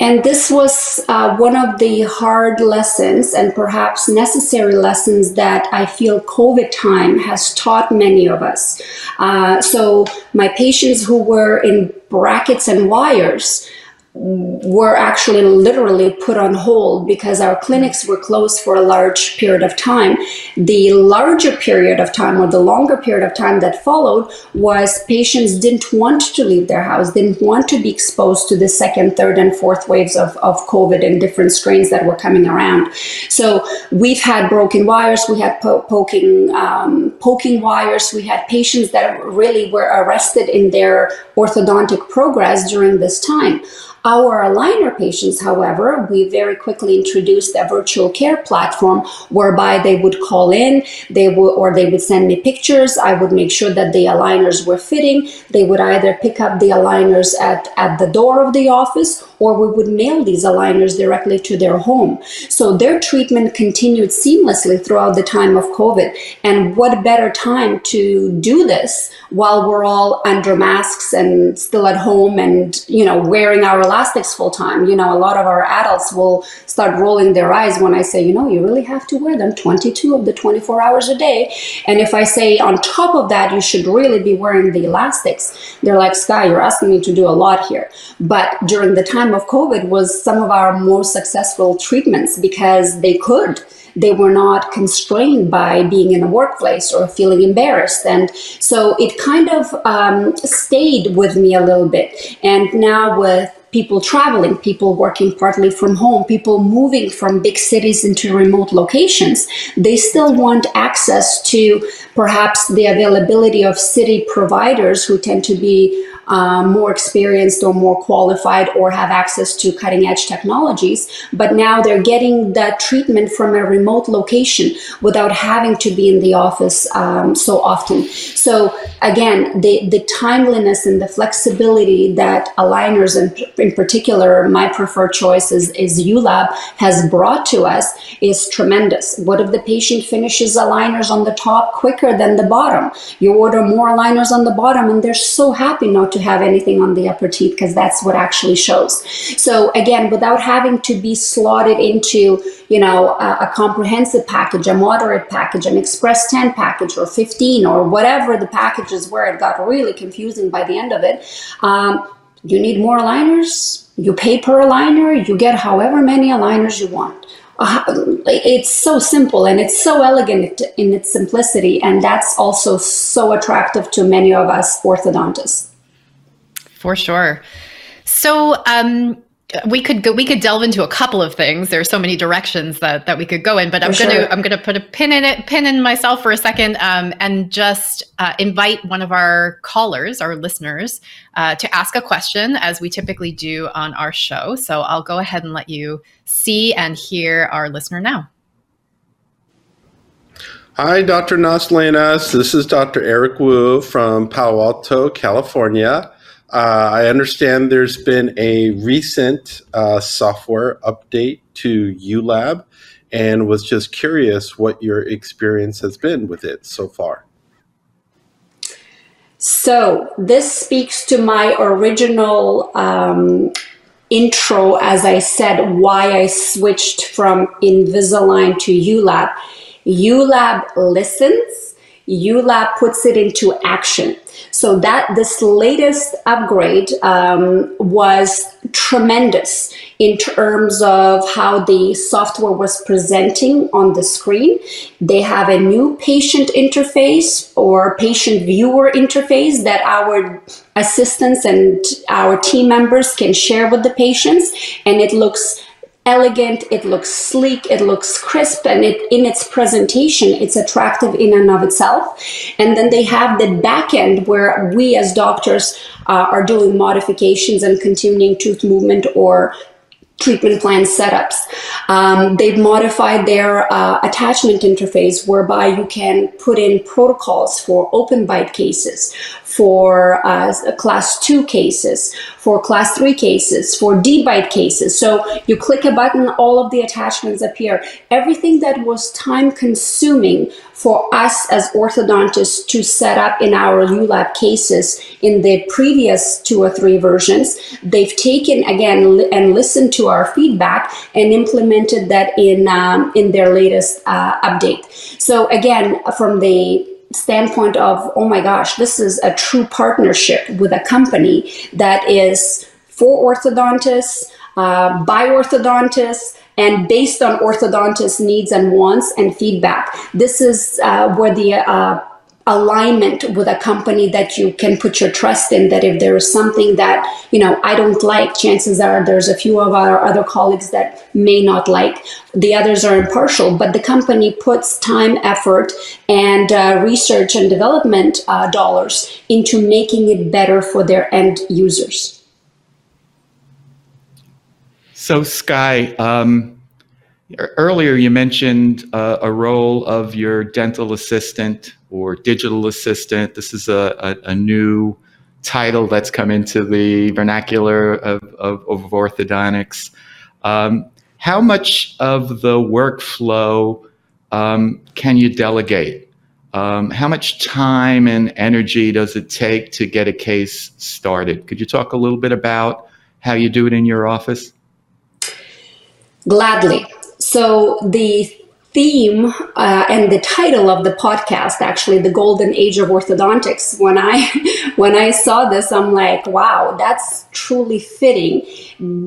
And 0.00 0.24
this 0.24 0.50
was 0.50 1.04
uh, 1.08 1.36
one 1.36 1.54
of 1.54 1.78
the 1.78 2.02
hard 2.02 2.60
lessons 2.60 3.34
and 3.34 3.54
perhaps 3.54 4.08
necessary 4.08 4.74
lessons 4.74 5.34
that 5.34 5.68
I 5.72 5.84
feel 5.84 6.22
COVID 6.22 6.70
time 6.74 7.18
has 7.18 7.52
taught 7.54 7.92
many 7.92 8.26
of 8.26 8.42
us. 8.42 8.80
Uh, 9.18 9.60
so, 9.60 10.06
my 10.32 10.48
patients 10.48 11.04
who 11.04 11.22
were 11.22 11.58
in 11.58 11.92
brackets 12.08 12.66
and 12.66 12.88
wires, 12.88 13.68
were 14.12 14.96
actually 14.96 15.40
literally 15.40 16.10
put 16.24 16.36
on 16.36 16.52
hold 16.52 17.06
because 17.06 17.40
our 17.40 17.54
clinics 17.60 18.08
were 18.08 18.16
closed 18.16 18.60
for 18.60 18.74
a 18.74 18.80
large 18.80 19.38
period 19.38 19.62
of 19.62 19.76
time. 19.76 20.16
The 20.56 20.92
larger 20.92 21.56
period 21.56 22.00
of 22.00 22.12
time 22.12 22.40
or 22.40 22.48
the 22.48 22.58
longer 22.58 22.96
period 22.96 23.24
of 23.24 23.36
time 23.36 23.60
that 23.60 23.84
followed 23.84 24.28
was 24.52 25.04
patients 25.04 25.58
didn't 25.60 25.92
want 25.92 26.22
to 26.34 26.44
leave 26.44 26.66
their 26.66 26.82
house, 26.82 27.12
didn't 27.12 27.40
want 27.40 27.68
to 27.68 27.80
be 27.80 27.88
exposed 27.88 28.48
to 28.48 28.56
the 28.56 28.68
second, 28.68 29.16
third, 29.16 29.38
and 29.38 29.54
fourth 29.54 29.88
waves 29.88 30.16
of, 30.16 30.36
of 30.38 30.56
COVID 30.66 31.06
and 31.06 31.20
different 31.20 31.52
strains 31.52 31.88
that 31.90 32.04
were 32.04 32.16
coming 32.16 32.48
around. 32.48 32.92
So 33.28 33.64
we've 33.92 34.20
had 34.20 34.48
broken 34.48 34.86
wires, 34.86 35.26
we 35.28 35.38
had 35.38 35.60
po- 35.60 35.82
poking, 35.82 36.52
um, 36.52 37.12
poking 37.20 37.60
wires, 37.60 38.12
we 38.12 38.22
had 38.22 38.46
patients 38.48 38.90
that 38.90 39.24
really 39.24 39.70
were 39.70 39.86
arrested 39.86 40.48
in 40.48 40.72
their 40.72 41.12
orthodontic 41.36 42.08
progress 42.08 42.68
during 42.68 42.98
this 42.98 43.20
time. 43.20 43.62
Our 44.04 44.42
aligner 44.44 44.96
patients, 44.96 45.42
however, 45.42 46.08
we 46.10 46.28
very 46.28 46.56
quickly 46.56 46.96
introduced 46.96 47.54
a 47.54 47.68
virtual 47.68 48.08
care 48.08 48.38
platform 48.38 49.06
whereby 49.28 49.78
they 49.78 49.96
would 49.96 50.16
call 50.26 50.50
in, 50.52 50.82
they 51.10 51.28
would 51.28 51.54
or 51.54 51.74
they 51.74 51.90
would 51.90 52.00
send 52.00 52.26
me 52.26 52.36
pictures. 52.36 52.96
I 52.96 53.12
would 53.12 53.30
make 53.30 53.50
sure 53.50 53.74
that 53.74 53.92
the 53.92 54.06
aligners 54.06 54.66
were 54.66 54.78
fitting. 54.78 55.28
They 55.50 55.64
would 55.64 55.80
either 55.80 56.18
pick 56.22 56.40
up 56.40 56.60
the 56.60 56.70
aligners 56.70 57.38
at, 57.38 57.68
at 57.76 57.98
the 57.98 58.06
door 58.06 58.42
of 58.42 58.54
the 58.54 58.70
office 58.70 59.22
or 59.40 59.58
we 59.58 59.66
would 59.74 59.88
mail 59.88 60.22
these 60.22 60.44
aligners 60.44 60.96
directly 60.96 61.38
to 61.40 61.56
their 61.56 61.78
home. 61.78 62.22
So 62.48 62.76
their 62.76 63.00
treatment 63.00 63.54
continued 63.54 64.10
seamlessly 64.10 64.84
throughout 64.84 65.16
the 65.16 65.22
time 65.22 65.56
of 65.56 65.64
COVID. 65.64 66.14
And 66.44 66.76
what 66.76 67.02
better 67.02 67.30
time 67.30 67.80
to 67.80 68.38
do 68.40 68.66
this 68.66 69.10
while 69.30 69.68
we're 69.68 69.84
all 69.84 70.22
under 70.26 70.54
masks 70.54 71.12
and 71.12 71.58
still 71.58 71.86
at 71.86 71.96
home 71.96 72.38
and, 72.38 72.84
you 72.88 73.04
know, 73.04 73.18
wearing 73.18 73.64
our 73.64 73.80
elastics 73.80 74.34
full 74.34 74.50
time? 74.50 74.84
You 74.84 74.94
know, 74.94 75.16
a 75.16 75.18
lot 75.18 75.36
of 75.36 75.46
our 75.46 75.64
adults 75.64 76.12
will 76.12 76.42
start 76.66 77.00
rolling 77.00 77.32
their 77.32 77.52
eyes 77.52 77.80
when 77.80 77.94
I 77.94 78.02
say, 78.02 78.22
you 78.22 78.34
know, 78.34 78.48
you 78.48 78.62
really 78.62 78.84
have 78.84 79.06
to 79.08 79.16
wear 79.16 79.38
them 79.38 79.54
22 79.54 80.14
of 80.14 80.26
the 80.26 80.32
24 80.34 80.82
hours 80.82 81.08
a 81.08 81.16
day. 81.16 81.52
And 81.86 81.98
if 81.98 82.12
I 82.12 82.24
say 82.24 82.58
on 82.58 82.76
top 82.82 83.14
of 83.14 83.30
that, 83.30 83.52
you 83.52 83.60
should 83.62 83.86
really 83.86 84.22
be 84.22 84.34
wearing 84.34 84.72
the 84.72 84.84
elastics, 84.84 85.76
they're 85.82 85.98
like, 85.98 86.14
Sky, 86.14 86.44
you're 86.44 86.60
asking 86.60 86.90
me 86.90 87.00
to 87.00 87.14
do 87.14 87.26
a 87.26 87.30
lot 87.30 87.66
here. 87.66 87.90
But 88.20 88.54
during 88.66 88.94
the 88.94 89.02
time 89.02 89.29
of 89.34 89.46
COVID 89.46 89.88
was 89.88 90.22
some 90.22 90.42
of 90.42 90.50
our 90.50 90.78
more 90.78 91.04
successful 91.04 91.76
treatments 91.76 92.38
because 92.38 93.00
they 93.00 93.18
could. 93.18 93.60
They 93.96 94.12
were 94.12 94.30
not 94.30 94.70
constrained 94.72 95.50
by 95.50 95.82
being 95.82 96.12
in 96.12 96.20
the 96.20 96.26
workplace 96.26 96.92
or 96.92 97.08
feeling 97.08 97.42
embarrassed. 97.42 98.06
And 98.06 98.30
so 98.34 98.94
it 98.98 99.18
kind 99.18 99.48
of 99.50 99.74
um, 99.84 100.36
stayed 100.36 101.16
with 101.16 101.36
me 101.36 101.54
a 101.54 101.60
little 101.60 101.88
bit. 101.88 102.38
And 102.42 102.72
now 102.74 103.18
with 103.18 103.50
people 103.72 104.00
traveling, 104.00 104.56
people 104.56 104.96
working 104.96 105.36
partly 105.36 105.70
from 105.70 105.94
home, 105.94 106.24
people 106.24 106.62
moving 106.62 107.08
from 107.08 107.40
big 107.40 107.56
cities 107.56 108.04
into 108.04 108.36
remote 108.36 108.72
locations, 108.72 109.46
they 109.76 109.96
still 109.96 110.34
want 110.34 110.66
access 110.74 111.40
to 111.42 111.88
perhaps 112.14 112.66
the 112.74 112.86
availability 112.86 113.64
of 113.64 113.78
city 113.78 114.26
providers 114.32 115.04
who 115.04 115.18
tend 115.18 115.44
to 115.44 115.54
be 115.54 116.09
um, 116.30 116.70
more 116.72 116.90
experienced 116.90 117.62
or 117.62 117.74
more 117.74 118.00
qualified 118.02 118.68
or 118.70 118.90
have 118.90 119.10
access 119.10 119.56
to 119.56 119.72
cutting 119.72 120.06
edge 120.06 120.26
technologies. 120.26 121.08
But 121.32 121.54
now 121.54 121.82
they're 121.82 122.02
getting 122.02 122.52
that 122.54 122.80
treatment 122.80 123.32
from 123.32 123.54
a 123.54 123.64
remote 123.64 124.08
location 124.08 124.74
without 125.02 125.32
having 125.32 125.76
to 125.78 125.90
be 125.90 126.08
in 126.08 126.20
the 126.20 126.34
office 126.34 126.88
um, 126.94 127.34
so 127.34 127.60
often. 127.60 128.04
So 128.04 128.74
again, 129.02 129.60
the, 129.60 129.88
the 129.88 130.06
timeliness 130.20 130.86
and 130.86 131.02
the 131.02 131.08
flexibility 131.08 132.14
that 132.14 132.48
aligners 132.56 133.20
and 133.20 133.36
in 133.58 133.74
particular, 133.74 134.48
my 134.48 134.68
preferred 134.68 135.12
choice 135.12 135.50
is, 135.50 135.70
is 135.70 136.04
ULAB 136.04 136.52
has 136.76 137.08
brought 137.10 137.44
to 137.46 137.64
us 137.64 137.86
is 138.20 138.48
tremendous. 138.48 139.18
What 139.18 139.40
if 139.40 139.50
the 139.50 139.60
patient 139.60 140.04
finishes 140.04 140.56
aligners 140.56 141.10
on 141.10 141.24
the 141.24 141.34
top 141.34 141.72
quicker 141.72 142.16
than 142.16 142.36
the 142.36 142.44
bottom? 142.44 142.92
You 143.18 143.34
order 143.34 143.62
more 143.62 143.88
aligners 143.88 144.30
on 144.30 144.44
the 144.44 144.52
bottom 144.52 144.88
and 144.90 145.02
they're 145.02 145.14
so 145.14 145.52
happy 145.52 145.88
not 145.88 146.12
to 146.12 146.19
have 146.20 146.42
anything 146.42 146.82
on 146.82 146.94
the 146.94 147.08
upper 147.08 147.28
teeth 147.28 147.52
because 147.52 147.74
that's 147.74 148.04
what 148.04 148.16
actually 148.16 148.56
shows. 148.56 149.04
So 149.40 149.70
again, 149.72 150.10
without 150.10 150.40
having 150.40 150.80
to 150.82 151.00
be 151.00 151.14
slotted 151.14 151.78
into, 151.78 152.42
you 152.68 152.78
know, 152.78 153.10
a, 153.18 153.38
a 153.40 153.52
comprehensive 153.54 154.26
package, 154.26 154.66
a 154.66 154.74
moderate 154.74 155.28
package, 155.30 155.66
an 155.66 155.76
express 155.76 156.30
10 156.30 156.54
package 156.54 156.96
or 156.96 157.06
15 157.06 157.66
or 157.66 157.88
whatever 157.88 158.36
the 158.36 158.46
packages 158.46 159.10
were, 159.10 159.24
it 159.24 159.40
got 159.40 159.66
really 159.66 159.92
confusing 159.92 160.50
by 160.50 160.64
the 160.64 160.78
end 160.78 160.92
of 160.92 161.02
it. 161.02 161.24
Um, 161.62 162.08
you 162.42 162.58
need 162.58 162.80
more 162.80 162.98
aligners, 162.98 163.88
you 163.96 164.14
pay 164.14 164.40
per 164.40 164.60
aligner, 164.60 165.26
you 165.26 165.36
get 165.36 165.56
however 165.56 166.00
many 166.00 166.28
aligners 166.28 166.80
you 166.80 166.88
want. 166.88 167.26
Uh, 167.58 167.84
it's 168.26 168.70
so 168.70 168.98
simple 168.98 169.46
and 169.46 169.60
it's 169.60 169.82
so 169.82 170.02
elegant 170.02 170.62
in 170.78 170.94
its 170.94 171.12
simplicity, 171.12 171.82
and 171.82 172.02
that's 172.02 172.38
also 172.38 172.78
so 172.78 173.32
attractive 173.32 173.90
to 173.90 174.02
many 174.02 174.32
of 174.32 174.48
us 174.48 174.80
orthodontists. 174.80 175.69
For 176.80 176.96
sure. 176.96 177.42
So, 178.06 178.56
um, 178.64 179.22
we 179.66 179.80
could 179.80 180.02
go 180.02 180.12
we 180.12 180.24
could 180.24 180.40
delve 180.40 180.62
into 180.62 180.84
a 180.84 180.88
couple 180.88 181.20
of 181.20 181.34
things 181.34 181.70
there 181.70 181.80
are 181.80 181.84
so 181.84 181.98
many 181.98 182.14
directions 182.14 182.78
that 182.78 183.06
that 183.06 183.18
we 183.18 183.26
could 183.26 183.42
go 183.42 183.58
in 183.58 183.68
but 183.68 183.82
i'm 183.82 183.90
going 183.90 184.08
to 184.08 184.30
i'm 184.32 184.40
going 184.40 184.56
to 184.56 184.62
put 184.62 184.76
a 184.76 184.80
pin 184.80 185.10
in 185.10 185.24
it 185.24 185.44
pin 185.48 185.66
in 185.66 185.82
myself 185.82 186.22
for 186.22 186.30
a 186.30 186.36
second 186.36 186.76
um, 186.76 187.12
and 187.18 187.50
just 187.50 188.04
uh, 188.20 188.32
invite 188.38 188.84
one 188.84 189.02
of 189.02 189.10
our 189.10 189.58
callers 189.62 190.20
our 190.20 190.36
listeners 190.36 191.00
uh, 191.34 191.56
to 191.56 191.74
ask 191.74 191.96
a 191.96 192.00
question 192.00 192.54
as 192.56 192.80
we 192.80 192.88
typically 192.88 193.32
do 193.32 193.68
on 193.74 193.92
our 193.94 194.12
show 194.12 194.54
so 194.54 194.82
i'll 194.82 195.02
go 195.02 195.18
ahead 195.18 195.42
and 195.42 195.52
let 195.52 195.68
you 195.68 196.00
see 196.26 196.72
and 196.74 196.96
hear 196.96 197.48
our 197.52 197.68
listener 197.68 198.00
now 198.00 198.30
Hi, 200.74 201.02
Dr. 201.02 201.36
Nas 201.36 201.68
This 201.68 202.54
is 202.54 202.64
Dr. 202.64 203.02
Eric 203.02 203.38
Wu 203.38 203.82
from 203.82 204.28
Palo 204.28 204.62
Alto, 204.62 205.10
California. 205.10 206.10
Uh, 206.52 206.90
I 206.92 207.06
understand 207.06 207.70
there's 207.70 207.96
been 207.96 208.34
a 208.36 208.70
recent 208.70 209.62
uh, 209.72 210.00
software 210.00 210.76
update 210.82 211.40
to 211.54 211.94
ULAB 211.94 212.64
and 213.12 213.46
was 213.46 213.64
just 213.64 213.92
curious 213.92 214.58
what 214.58 214.82
your 214.82 215.02
experience 215.02 215.80
has 215.80 215.96
been 215.96 216.26
with 216.26 216.44
it 216.44 216.66
so 216.66 216.88
far. 216.88 217.24
So, 219.38 220.12
this 220.18 220.52
speaks 220.52 221.06
to 221.06 221.18
my 221.18 221.54
original 221.58 222.70
um, 222.74 223.52
intro, 224.10 224.74
as 224.76 225.04
I 225.04 225.18
said, 225.18 225.78
why 225.78 226.20
I 226.20 226.26
switched 226.26 227.06
from 227.06 227.46
Invisalign 227.62 228.58
to 228.58 228.72
ULAB. 228.72 229.32
ULAB 229.86 230.76
listens, 230.76 231.74
ULAB 232.08 232.78
puts 232.78 233.06
it 233.06 233.16
into 233.16 233.54
action. 233.64 234.16
So 234.52 234.78
that 234.80 235.14
this 235.14 235.42
latest 235.42 236.14
upgrade 236.26 236.90
um, 237.02 237.74
was 237.78 238.44
tremendous 238.72 239.72
in 239.98 240.16
terms 240.16 240.82
of 240.82 241.28
how 241.34 241.64
the 241.64 241.94
software 241.94 242.52
was 242.52 242.82
presenting 242.84 243.68
on 243.72 243.92
the 243.92 244.02
screen. 244.02 244.58
They 245.00 245.20
have 245.20 245.48
a 245.48 245.58
new 245.58 245.96
patient 246.00 246.50
interface 246.56 247.52
or 247.56 247.96
patient 247.96 248.44
viewer 248.44 248.90
interface 248.92 249.62
that 249.64 249.82
our 249.82 250.42
assistants 250.76 251.44
and 251.44 251.84
our 252.08 252.38
team 252.38 252.68
members 252.68 253.14
can 253.14 253.32
share 253.32 253.70
with 253.70 253.82
the 253.82 253.90
patients, 253.90 254.52
and 254.86 255.00
it 255.00 255.12
looks 255.12 255.62
elegant, 256.06 256.64
it 256.70 256.84
looks 256.84 257.12
sleek, 257.12 257.66
it 257.70 257.80
looks 257.82 258.20
crisp, 258.20 258.66
and 258.66 258.84
it 258.84 259.00
in 259.12 259.26
its 259.26 259.46
presentation, 259.46 260.28
it's 260.28 260.56
attractive 260.56 261.14
in 261.14 261.32
and 261.32 261.50
of 261.50 261.62
itself. 261.62 262.22
And 262.58 262.76
then 262.76 262.90
they 262.90 263.02
have 263.04 263.38
the 263.38 263.56
back 263.56 263.92
end 263.94 264.26
where 264.26 264.72
we 264.74 264.96
as 264.96 265.12
doctors 265.12 265.78
uh, 266.06 266.26
are 266.30 266.42
doing 266.42 266.76
modifications 266.76 267.62
and 267.62 267.80
continuing 267.80 268.38
tooth 268.38 268.64
movement 268.64 269.06
or 269.14 269.54
treatment 270.20 270.60
plan 270.60 270.82
setups. 270.82 271.34
Um, 271.88 272.36
they've 272.36 272.58
modified 272.58 273.26
their 273.26 273.72
uh, 273.72 273.98
attachment 274.02 274.62
interface 274.62 275.26
whereby 275.26 275.68
you 275.68 275.86
can 275.86 276.28
put 276.28 276.58
in 276.58 276.84
protocols 276.84 277.58
for 277.58 277.88
open 277.92 278.26
bite 278.26 278.52
cases, 278.52 279.14
for 279.50 280.24
uh, 280.24 280.52
class 280.76 281.18
two 281.18 281.44
cases, 281.44 282.14
for 282.38 282.62
class 282.62 282.96
three 282.96 283.14
cases, 283.14 283.74
for 283.74 284.00
deep 284.00 284.24
bite 284.24 284.48
cases. 284.50 284.96
So 284.96 285.24
you 285.46 285.56
click 285.56 285.84
a 285.84 285.90
button, 285.90 286.28
all 286.38 286.64
of 286.64 286.70
the 286.70 286.82
attachments 286.82 287.42
appear. 287.42 287.82
Everything 288.12 288.60
that 288.60 288.86
was 288.86 289.10
time 289.12 289.50
consuming 289.50 290.52
for 290.72 291.12
us 291.14 291.50
as 291.50 291.68
orthodontists 291.72 292.66
to 292.68 292.82
set 292.82 293.18
up 293.18 293.42
in 293.42 293.52
our 293.52 293.86
ULAB 293.86 294.34
cases 294.34 295.00
in 295.20 295.42
the 295.42 295.66
previous 295.68 296.40
two 296.40 296.62
or 296.62 296.70
three 296.70 296.96
versions, 296.96 297.58
they've 297.82 298.14
taken 298.16 298.64
again 298.64 299.20
and 299.32 299.52
listened 299.52 299.92
to 299.94 300.06
our 300.06 300.26
feedback 300.32 300.92
and 301.14 301.32
implemented 301.32 302.08
that 302.08 302.32
in 302.38 302.68
um, 302.68 303.12
in 303.14 303.32
their 303.32 303.52
latest 303.52 304.00
uh, 304.06 304.40
update. 304.40 304.84
So 305.20 305.48
again, 305.48 306.00
from 306.16 306.40
the 306.40 306.89
standpoint 307.12 307.76
of, 307.76 308.10
oh 308.16 308.28
my 308.28 308.40
gosh, 308.40 308.76
this 308.76 309.00
is 309.00 309.18
a 309.20 309.34
true 309.34 309.64
partnership 309.66 310.48
with 310.50 310.72
a 310.72 310.80
company 310.80 311.52
that 311.72 312.08
is 312.08 312.68
for 312.88 313.34
orthodontists, 313.34 314.30
uh, 314.56 315.04
by 315.04 315.28
orthodontists, 315.28 316.36
and 316.56 316.88
based 316.88 317.22
on 317.22 317.38
orthodontist 317.38 318.20
needs 318.20 318.52
and 318.52 318.72
wants 318.72 319.12
and 319.16 319.34
feedback. 319.36 319.96
This 320.12 320.40
is 320.40 320.78
uh, 320.82 321.14
where 321.14 321.34
the 321.34 321.54
uh, 321.54 322.04
alignment 322.54 323.24
with 323.36 323.48
a 323.48 323.56
company 323.56 324.08
that 324.10 324.36
you 324.36 324.52
can 324.52 324.76
put 324.76 325.00
your 325.00 325.10
trust 325.10 325.52
in 325.52 325.68
that 325.68 325.84
if 325.84 326.00
there 326.00 326.16
is 326.16 326.30
something 326.32 326.76
that 326.76 327.06
you 327.30 327.38
know 327.38 327.60
i 327.64 327.74
don't 327.74 328.02
like 328.02 328.36
chances 328.36 328.80
are 328.80 329.04
there's 329.04 329.28
a 329.28 329.36
few 329.36 329.60
of 329.60 329.72
our 329.72 330.02
other 330.04 330.24
colleagues 330.24 330.70
that 330.70 331.00
may 331.14 331.42
not 331.42 331.68
like. 331.68 332.04
The 332.34 332.54
others 332.54 332.84
are 332.84 332.96
impartial 332.96 333.56
but 333.56 333.72
the 333.72 333.80
company 333.80 334.32
puts 334.32 334.78
time 334.78 335.18
effort 335.22 335.72
and 336.08 336.52
uh, 336.52 336.80
research 336.84 337.34
and 337.34 337.50
development 337.50 338.20
uh, 338.28 338.50
dollars 338.50 339.20
into 339.28 339.60
making 339.60 340.08
it 340.08 340.30
better 340.30 340.62
for 340.62 340.84
their 340.84 341.12
end 341.14 341.40
users. 341.48 342.24
So, 344.94 345.22
Sky, 345.22 345.94
um, 345.94 346.59
earlier 347.38 347.94
you 347.94 348.10
mentioned 348.10 348.84
uh, 348.92 349.18
a 349.22 349.32
role 349.32 349.84
of 349.86 350.14
your 350.14 350.44
dental 350.44 350.92
assistant 350.92 351.74
or 351.90 352.16
digital 352.16 352.66
assistant. 352.66 353.34
This 353.34 353.54
is 353.54 353.68
a, 353.68 353.94
a, 353.98 354.30
a 354.30 354.34
new 354.34 354.96
title 355.42 355.86
that's 355.86 356.10
come 356.10 356.30
into 356.30 356.64
the 356.64 357.10
vernacular 357.12 357.94
of, 357.94 358.22
of, 358.34 358.64
of 358.68 358.90
orthodontics. 358.90 359.90
Um, 360.42 360.90
how 361.18 361.40
much 361.40 361.96
of 362.00 362.40
the 362.40 362.56
workflow 362.56 363.84
um, 364.32 364.80
can 364.94 365.16
you 365.16 365.34
delegate? 365.34 366.08
Um, 366.52 366.90
how 366.90 367.06
much 367.06 367.44
time 367.44 368.08
and 368.08 368.32
energy 368.36 368.90
does 368.90 369.14
it 369.14 369.30
take 369.30 369.70
to 369.72 369.86
get 369.86 370.08
a 370.08 370.12
case 370.12 370.72
started? 370.78 371.46
Could 371.46 371.60
you 371.60 371.66
talk 371.66 371.92
a 371.92 371.96
little 371.96 372.18
bit 372.18 372.32
about 372.32 372.88
how 373.20 373.34
you 373.34 373.48
do 373.48 373.66
it 373.66 373.72
in 373.72 373.84
your 373.84 374.08
office? 374.08 374.52
Gladly. 376.26 376.86
So, 377.32 377.78
the 377.84 378.28
theme 378.72 379.26
uh, 379.56 379.84
and 379.88 380.10
the 380.10 380.20
title 380.20 380.68
of 380.70 380.84
the 380.84 380.92
podcast 380.92 381.60
actually 381.60 381.98
the 381.98 382.10
golden 382.10 382.54
age 382.54 382.78
of 382.78 382.88
orthodontics 382.88 383.80
when 383.80 383.98
i 383.98 384.72
when 384.76 384.94
i 384.94 385.10
saw 385.10 385.48
this 385.48 385.72
i'm 385.72 385.92
like 385.92 386.24
wow 386.28 386.76
that's 386.78 387.26
truly 387.32 387.80
fitting. 387.80 388.46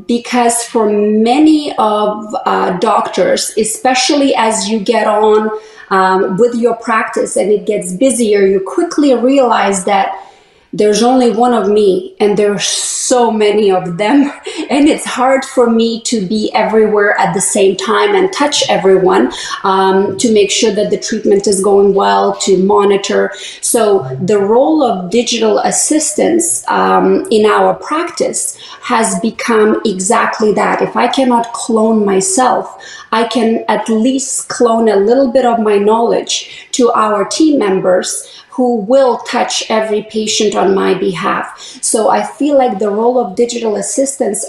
Because 0.05 0.63
for 0.63 0.89
many 0.89 1.73
of 1.77 2.35
uh, 2.45 2.77
doctors 2.79 3.53
especially 3.57 4.35
as 4.35 4.69
you 4.69 4.79
get 4.81 5.07
on 5.07 5.49
um, 5.89 6.37
with 6.37 6.55
your 6.55 6.75
practice 6.75 7.37
and 7.37 7.49
it 7.49 7.65
gets 7.65 7.93
busier 7.93 8.45
you 8.45 8.59
quickly 8.59 9.15
realize 9.15 9.85
that 9.85 10.07
there's 10.73 11.03
only 11.03 11.29
one 11.29 11.53
of 11.53 11.69
me 11.69 12.15
and 12.19 12.35
there's 12.35 12.65
so 12.65 13.29
many 13.31 13.71
of 13.71 13.97
them 13.97 14.23
and 14.69 14.89
it's 14.89 15.05
hard 15.05 15.45
for 15.45 15.69
me 15.69 16.01
to 16.01 16.25
be 16.25 16.51
everywhere 16.53 17.17
at 17.19 17.33
the 17.33 17.41
same 17.41 17.77
time 17.77 18.15
and 18.15 18.33
touch 18.33 18.67
everyone 18.69 19.31
um, 19.63 20.17
to 20.17 20.33
make 20.33 20.49
sure 20.49 20.73
that 20.73 20.89
the 20.89 20.97
treatment 20.97 21.45
is 21.45 21.63
going 21.63 21.93
well 21.93 22.35
to 22.37 22.57
monitor. 22.63 23.31
So 23.61 24.03
the 24.21 24.39
role 24.39 24.83
of 24.83 25.11
digital 25.11 25.59
assistance 25.59 26.67
um, 26.67 27.27
in 27.29 27.45
our 27.45 27.75
practice 27.75 28.57
has 28.81 29.19
become 29.19 29.79
exactly 29.85 30.53
that. 30.53 30.81
If 30.81 30.95
i 30.95 31.07
cannot 31.07 31.53
clone 31.53 32.05
myself 32.05 32.81
i 33.11 33.23
can 33.27 33.63
at 33.67 33.87
least 33.89 34.49
clone 34.49 34.89
a 34.89 34.95
little 34.95 35.31
bit 35.31 35.45
of 35.45 35.59
my 35.59 35.77
knowledge 35.77 36.67
to 36.71 36.91
our 36.91 37.25
team 37.25 37.59
members 37.59 38.42
who 38.53 38.75
will 38.75 39.17
touch 39.19 39.63
every 39.69 40.03
patient 40.03 40.55
on 40.55 40.75
my 40.75 40.93
behalf. 40.93 41.59
So 41.81 42.09
I 42.09 42.23
feel 42.23 42.57
like 42.57 42.79
the 42.79 42.89
role 42.89 43.17
of 43.17 43.35
digital 43.35 43.75
assistants 43.75 44.45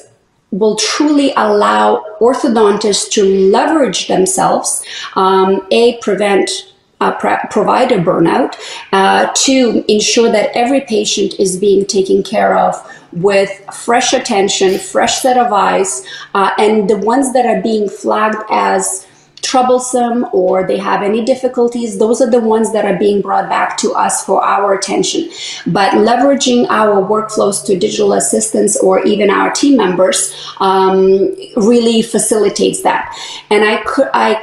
will 0.50 0.76
truly 0.76 1.32
allow 1.36 2.04
orthodontists 2.20 3.10
to 3.10 3.24
leverage 3.24 4.06
themselves, 4.06 4.84
um, 5.16 5.66
A, 5.70 5.98
prevent 5.98 6.72
uh, 7.00 7.12
provider 7.50 7.98
burnout, 7.98 8.54
uh, 8.92 9.26
to 9.34 9.84
ensure 9.88 10.30
that 10.30 10.50
every 10.54 10.82
patient 10.82 11.34
is 11.40 11.56
being 11.56 11.84
taken 11.84 12.22
care 12.22 12.56
of 12.56 12.74
with 13.12 13.50
fresh 13.72 14.12
attention, 14.12 14.78
fresh 14.78 15.20
set 15.22 15.36
of 15.36 15.52
eyes, 15.52 16.04
uh, 16.34 16.50
and 16.58 16.88
the 16.90 16.98
ones 16.98 17.32
that 17.32 17.46
are 17.46 17.62
being 17.62 17.88
flagged 17.88 18.42
as 18.50 19.06
troublesome 19.44 20.26
or 20.32 20.66
they 20.66 20.78
have 20.78 21.02
any 21.02 21.24
difficulties, 21.24 21.98
those 21.98 22.20
are 22.20 22.30
the 22.30 22.40
ones 22.40 22.72
that 22.72 22.84
are 22.84 22.98
being 22.98 23.20
brought 23.20 23.48
back 23.48 23.76
to 23.78 23.92
us 23.92 24.24
for 24.24 24.42
our 24.42 24.74
attention. 24.74 25.30
But 25.66 25.92
leveraging 25.92 26.66
our 26.70 27.02
workflows 27.02 27.64
to 27.66 27.78
digital 27.78 28.14
assistants 28.14 28.76
or 28.76 29.04
even 29.04 29.30
our 29.30 29.52
team 29.52 29.76
members 29.76 30.34
um, 30.60 31.34
really 31.56 32.02
facilitates 32.02 32.82
that. 32.82 33.14
And 33.50 33.62
I 33.64 33.82
could, 33.84 34.08
I 34.14 34.42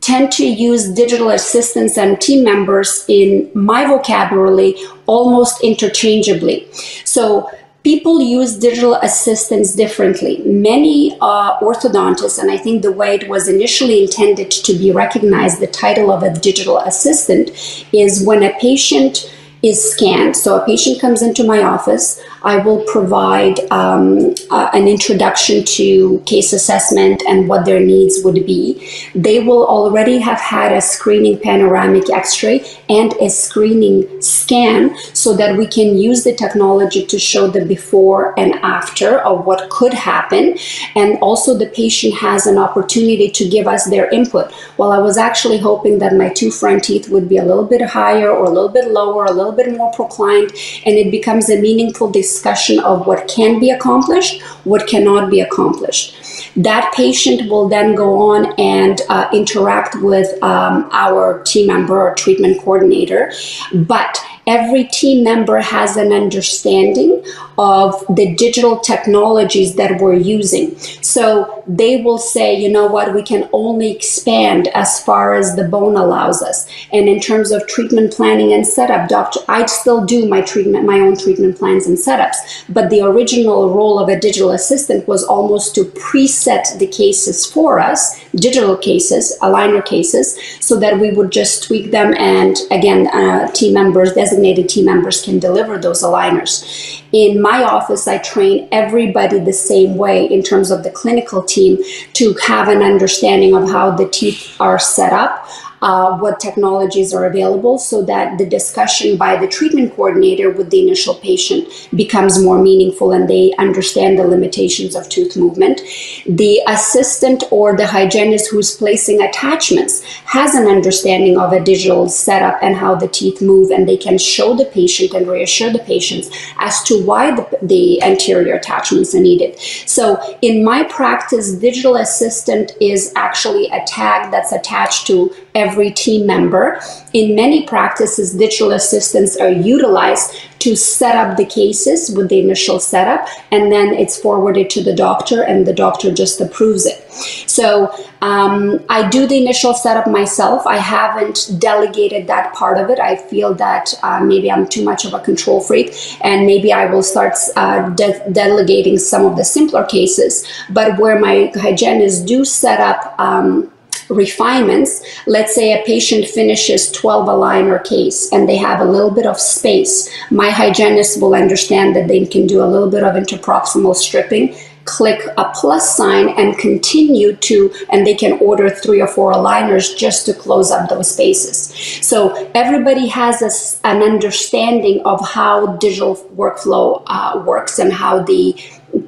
tend 0.00 0.30
to 0.30 0.46
use 0.46 0.90
digital 0.90 1.30
assistants 1.30 1.96
and 1.96 2.20
team 2.20 2.44
members 2.44 3.06
in 3.08 3.50
my 3.54 3.86
vocabulary 3.86 4.74
almost 5.06 5.64
interchangeably. 5.64 6.68
So 7.04 7.50
people 7.84 8.20
use 8.20 8.56
digital 8.56 8.94
assistants 8.96 9.74
differently. 9.74 10.42
Many 10.44 11.16
uh, 11.20 11.58
orthodontists, 11.60 12.38
and 12.40 12.50
I 12.50 12.56
think 12.56 12.82
the 12.82 12.90
way 12.90 13.14
it 13.14 13.28
was 13.28 13.46
initially 13.46 14.02
intended 14.02 14.50
to 14.50 14.72
be 14.72 14.90
recognized, 14.90 15.60
the 15.60 15.66
title 15.66 16.10
of 16.10 16.22
a 16.22 16.32
digital 16.32 16.78
assistant 16.78 17.50
is 17.92 18.26
when 18.26 18.42
a 18.42 18.58
patient 18.58 19.30
is 19.62 19.92
scanned. 19.92 20.36
So 20.36 20.60
a 20.60 20.66
patient 20.66 21.00
comes 21.00 21.22
into 21.22 21.44
my 21.44 21.62
office, 21.62 22.20
I 22.44 22.58
will 22.58 22.84
provide 22.84 23.58
um, 23.70 24.34
uh, 24.50 24.68
an 24.74 24.86
introduction 24.86 25.64
to 25.64 26.22
case 26.26 26.52
assessment 26.52 27.22
and 27.26 27.48
what 27.48 27.64
their 27.64 27.80
needs 27.80 28.20
would 28.22 28.44
be. 28.44 28.86
They 29.14 29.40
will 29.40 29.66
already 29.66 30.18
have 30.18 30.38
had 30.38 30.70
a 30.72 30.82
screening 30.82 31.38
panoramic 31.38 32.10
x 32.10 32.42
ray 32.42 32.62
and 32.90 33.14
a 33.14 33.30
screening 33.30 34.20
scan 34.20 34.94
so 35.14 35.34
that 35.34 35.56
we 35.56 35.66
can 35.66 35.96
use 35.96 36.22
the 36.24 36.34
technology 36.34 37.06
to 37.06 37.18
show 37.18 37.46
the 37.46 37.64
before 37.64 38.38
and 38.38 38.54
after 38.56 39.20
of 39.20 39.46
what 39.46 39.70
could 39.70 39.94
happen. 39.94 40.58
And 40.94 41.16
also, 41.20 41.56
the 41.56 41.68
patient 41.68 42.14
has 42.16 42.46
an 42.46 42.58
opportunity 42.58 43.30
to 43.30 43.48
give 43.48 43.66
us 43.66 43.86
their 43.86 44.10
input. 44.10 44.52
Well, 44.76 44.92
I 44.92 44.98
was 44.98 45.16
actually 45.16 45.58
hoping 45.58 45.98
that 46.00 46.14
my 46.14 46.28
two 46.28 46.50
front 46.50 46.84
teeth 46.84 47.08
would 47.08 47.26
be 47.26 47.38
a 47.38 47.44
little 47.44 47.64
bit 47.64 47.80
higher 47.80 48.30
or 48.30 48.44
a 48.44 48.50
little 48.50 48.68
bit 48.68 48.90
lower, 48.90 49.24
a 49.24 49.32
little 49.32 49.52
bit 49.52 49.74
more 49.74 49.90
proclined, 49.92 50.52
and 50.84 50.94
it 50.98 51.10
becomes 51.10 51.48
a 51.48 51.58
meaningful 51.58 52.10
discussion 52.10 52.33
of 52.42 53.06
what 53.06 53.28
can 53.28 53.60
be 53.60 53.70
accomplished, 53.70 54.42
what 54.64 54.86
cannot 54.86 55.30
be 55.30 55.40
accomplished. 55.40 56.16
That 56.56 56.92
patient 56.94 57.50
will 57.50 57.68
then 57.68 57.94
go 57.94 58.30
on 58.34 58.54
and 58.58 59.00
uh, 59.08 59.28
interact 59.32 59.96
with 60.00 60.42
um, 60.42 60.88
our 60.92 61.42
team 61.42 61.66
member 61.66 62.00
or 62.00 62.14
treatment 62.14 62.60
coordinator, 62.60 63.32
but 63.72 64.18
every 64.46 64.84
team 64.84 65.24
member 65.24 65.58
has 65.60 65.96
an 65.96 66.12
understanding 66.12 67.24
of 67.58 68.04
the 68.14 68.34
digital 68.34 68.78
technologies 68.80 69.76
that 69.76 70.00
we're 70.00 70.14
using. 70.14 70.76
So 71.02 71.53
they 71.66 72.02
will 72.02 72.18
say, 72.18 72.54
you 72.54 72.70
know 72.70 72.86
what, 72.86 73.14
we 73.14 73.22
can 73.22 73.48
only 73.52 73.90
expand 73.90 74.68
as 74.68 75.00
far 75.00 75.34
as 75.34 75.56
the 75.56 75.68
bone 75.68 75.96
allows 75.96 76.42
us. 76.42 76.68
And 76.92 77.08
in 77.08 77.20
terms 77.20 77.50
of 77.50 77.66
treatment 77.66 78.12
planning 78.12 78.52
and 78.52 78.66
setup, 78.66 79.08
doctor, 79.08 79.40
I 79.48 79.66
still 79.66 80.04
do 80.04 80.28
my 80.28 80.40
treatment, 80.40 80.84
my 80.84 81.00
own 81.00 81.16
treatment 81.16 81.58
plans 81.58 81.86
and 81.86 81.96
setups. 81.96 82.64
But 82.68 82.90
the 82.90 83.02
original 83.02 83.74
role 83.74 83.98
of 83.98 84.08
a 84.08 84.18
digital 84.18 84.50
assistant 84.50 85.06
was 85.08 85.24
almost 85.24 85.74
to 85.74 85.84
preset 85.84 86.78
the 86.78 86.86
cases 86.86 87.46
for 87.46 87.78
us, 87.78 88.22
digital 88.34 88.76
cases, 88.76 89.36
aligner 89.42 89.84
cases, 89.84 90.38
so 90.60 90.78
that 90.80 90.98
we 90.98 91.10
would 91.10 91.30
just 91.30 91.64
tweak 91.64 91.90
them. 91.90 92.14
And 92.14 92.56
again, 92.70 93.08
uh, 93.08 93.50
team 93.52 93.74
members, 93.74 94.12
designated 94.12 94.68
team 94.68 94.86
members 94.86 95.22
can 95.22 95.38
deliver 95.38 95.78
those 95.78 96.02
aligners. 96.02 97.02
In 97.14 97.40
my 97.40 97.62
office, 97.62 98.08
I 98.08 98.18
train 98.18 98.66
everybody 98.72 99.38
the 99.38 99.52
same 99.52 99.96
way 99.96 100.26
in 100.26 100.42
terms 100.42 100.72
of 100.72 100.82
the 100.82 100.90
clinical 100.90 101.44
team 101.44 101.78
to 102.14 102.34
have 102.44 102.66
an 102.66 102.82
understanding 102.82 103.54
of 103.54 103.70
how 103.70 103.92
the 103.92 104.08
teeth 104.08 104.56
are 104.58 104.80
set 104.80 105.12
up, 105.12 105.46
uh, 105.84 106.16
what 106.16 106.40
technologies 106.40 107.12
are 107.12 107.26
available 107.26 107.76
so 107.78 108.02
that 108.02 108.38
the 108.38 108.46
discussion 108.46 109.18
by 109.18 109.36
the 109.36 109.46
treatment 109.46 109.94
coordinator 109.94 110.50
with 110.50 110.70
the 110.70 110.80
initial 110.80 111.14
patient 111.16 111.68
becomes 111.94 112.42
more 112.42 112.58
meaningful 112.58 113.12
and 113.12 113.28
they 113.28 113.54
understand 113.58 114.18
the 114.18 114.26
limitations 114.26 114.96
of 114.96 115.06
tooth 115.10 115.36
movement. 115.36 115.82
The 116.26 116.62
assistant 116.66 117.44
or 117.50 117.76
the 117.76 117.86
hygienist 117.86 118.50
who's 118.50 118.74
placing 118.74 119.20
attachments 119.20 120.02
has 120.24 120.54
an 120.54 120.66
understanding 120.66 121.36
of 121.38 121.52
a 121.52 121.62
digital 121.62 122.08
setup 122.08 122.58
and 122.62 122.74
how 122.76 122.94
the 122.94 123.08
teeth 123.08 123.42
move, 123.42 123.70
and 123.70 123.86
they 123.86 123.98
can 123.98 124.16
show 124.16 124.56
the 124.56 124.64
patient 124.64 125.12
and 125.12 125.28
reassure 125.28 125.70
the 125.70 125.80
patients 125.80 126.30
as 126.58 126.82
to 126.84 127.04
why 127.04 127.36
the, 127.36 127.58
the 127.60 128.02
anterior 128.02 128.54
attachments 128.54 129.14
are 129.14 129.20
needed. 129.20 129.58
So, 129.86 130.38
in 130.40 130.64
my 130.64 130.84
practice, 130.84 131.52
digital 131.52 131.96
assistant 131.96 132.72
is 132.80 133.12
actually 133.16 133.66
a 133.66 133.84
tag 133.86 134.30
that's 134.30 134.52
attached 134.52 135.06
to 135.08 135.34
every 135.54 135.73
team 135.90 136.26
member. 136.26 136.80
In 137.12 137.34
many 137.34 137.66
practices, 137.66 138.34
digital 138.34 138.72
assistants 138.72 139.36
are 139.36 139.50
utilized 139.50 140.34
to 140.60 140.74
set 140.74 141.14
up 141.14 141.36
the 141.36 141.44
cases 141.44 142.10
with 142.16 142.30
the 142.30 142.40
initial 142.40 142.80
setup, 142.80 143.28
and 143.50 143.70
then 143.70 143.88
it's 143.92 144.18
forwarded 144.18 144.70
to 144.70 144.82
the 144.82 144.94
doctor, 144.94 145.42
and 145.42 145.66
the 145.66 145.74
doctor 145.74 146.12
just 146.12 146.40
approves 146.40 146.86
it. 146.86 147.02
So 147.46 147.92
um, 148.22 148.82
I 148.88 149.08
do 149.08 149.26
the 149.26 149.36
initial 149.36 149.74
setup 149.74 150.06
myself. 150.06 150.66
I 150.66 150.78
haven't 150.78 151.50
delegated 151.58 152.26
that 152.28 152.54
part 152.54 152.78
of 152.78 152.88
it. 152.88 152.98
I 152.98 153.16
feel 153.16 153.54
that 153.54 153.92
uh, 154.02 154.20
maybe 154.20 154.50
I'm 154.50 154.66
too 154.66 154.82
much 154.82 155.04
of 155.04 155.12
a 155.12 155.20
control 155.20 155.60
freak, 155.60 155.94
and 156.22 156.46
maybe 156.46 156.72
I 156.72 156.86
will 156.86 157.02
start 157.02 157.34
uh, 157.56 157.90
de- 157.90 158.30
delegating 158.32 158.96
some 158.96 159.26
of 159.26 159.36
the 159.36 159.44
simpler 159.44 159.84
cases. 159.84 160.46
But 160.70 160.98
where 160.98 161.20
my 161.20 161.52
hygienists 161.54 162.22
do 162.22 162.44
set 162.44 162.80
up 162.80 163.14
um, 163.20 163.70
refinements. 164.08 165.02
Let's 165.26 165.54
say 165.54 165.72
a 165.72 165.84
patient 165.84 166.26
finishes 166.26 166.90
12 166.92 167.28
aligner 167.28 167.82
case 167.84 168.32
and 168.32 168.48
they 168.48 168.56
have 168.56 168.80
a 168.80 168.84
little 168.84 169.10
bit 169.10 169.26
of 169.26 169.40
space. 169.40 170.10
My 170.30 170.50
hygienist 170.50 171.20
will 171.20 171.34
understand 171.34 171.96
that 171.96 172.08
they 172.08 172.24
can 172.26 172.46
do 172.46 172.62
a 172.62 172.66
little 172.66 172.90
bit 172.90 173.02
of 173.02 173.14
interproximal 173.14 173.94
stripping 173.94 174.54
click 174.84 175.20
a 175.36 175.50
plus 175.54 175.96
sign 175.96 176.28
and 176.30 176.58
continue 176.58 177.34
to, 177.36 177.72
and 177.90 178.06
they 178.06 178.14
can 178.14 178.38
order 178.40 178.68
three 178.70 179.00
or 179.00 179.06
four 179.06 179.32
aligners 179.32 179.96
just 179.96 180.26
to 180.26 180.34
close 180.34 180.70
up 180.70 180.88
those 180.88 181.10
spaces. 181.10 181.74
So 182.06 182.50
everybody 182.54 183.06
has 183.08 183.42
a, 183.42 183.86
an 183.86 184.02
understanding 184.02 185.00
of 185.04 185.26
how 185.26 185.76
digital 185.78 186.16
workflow 186.36 187.02
uh, 187.06 187.42
works 187.46 187.78
and 187.78 187.92
how 187.92 188.22
the 188.22 188.54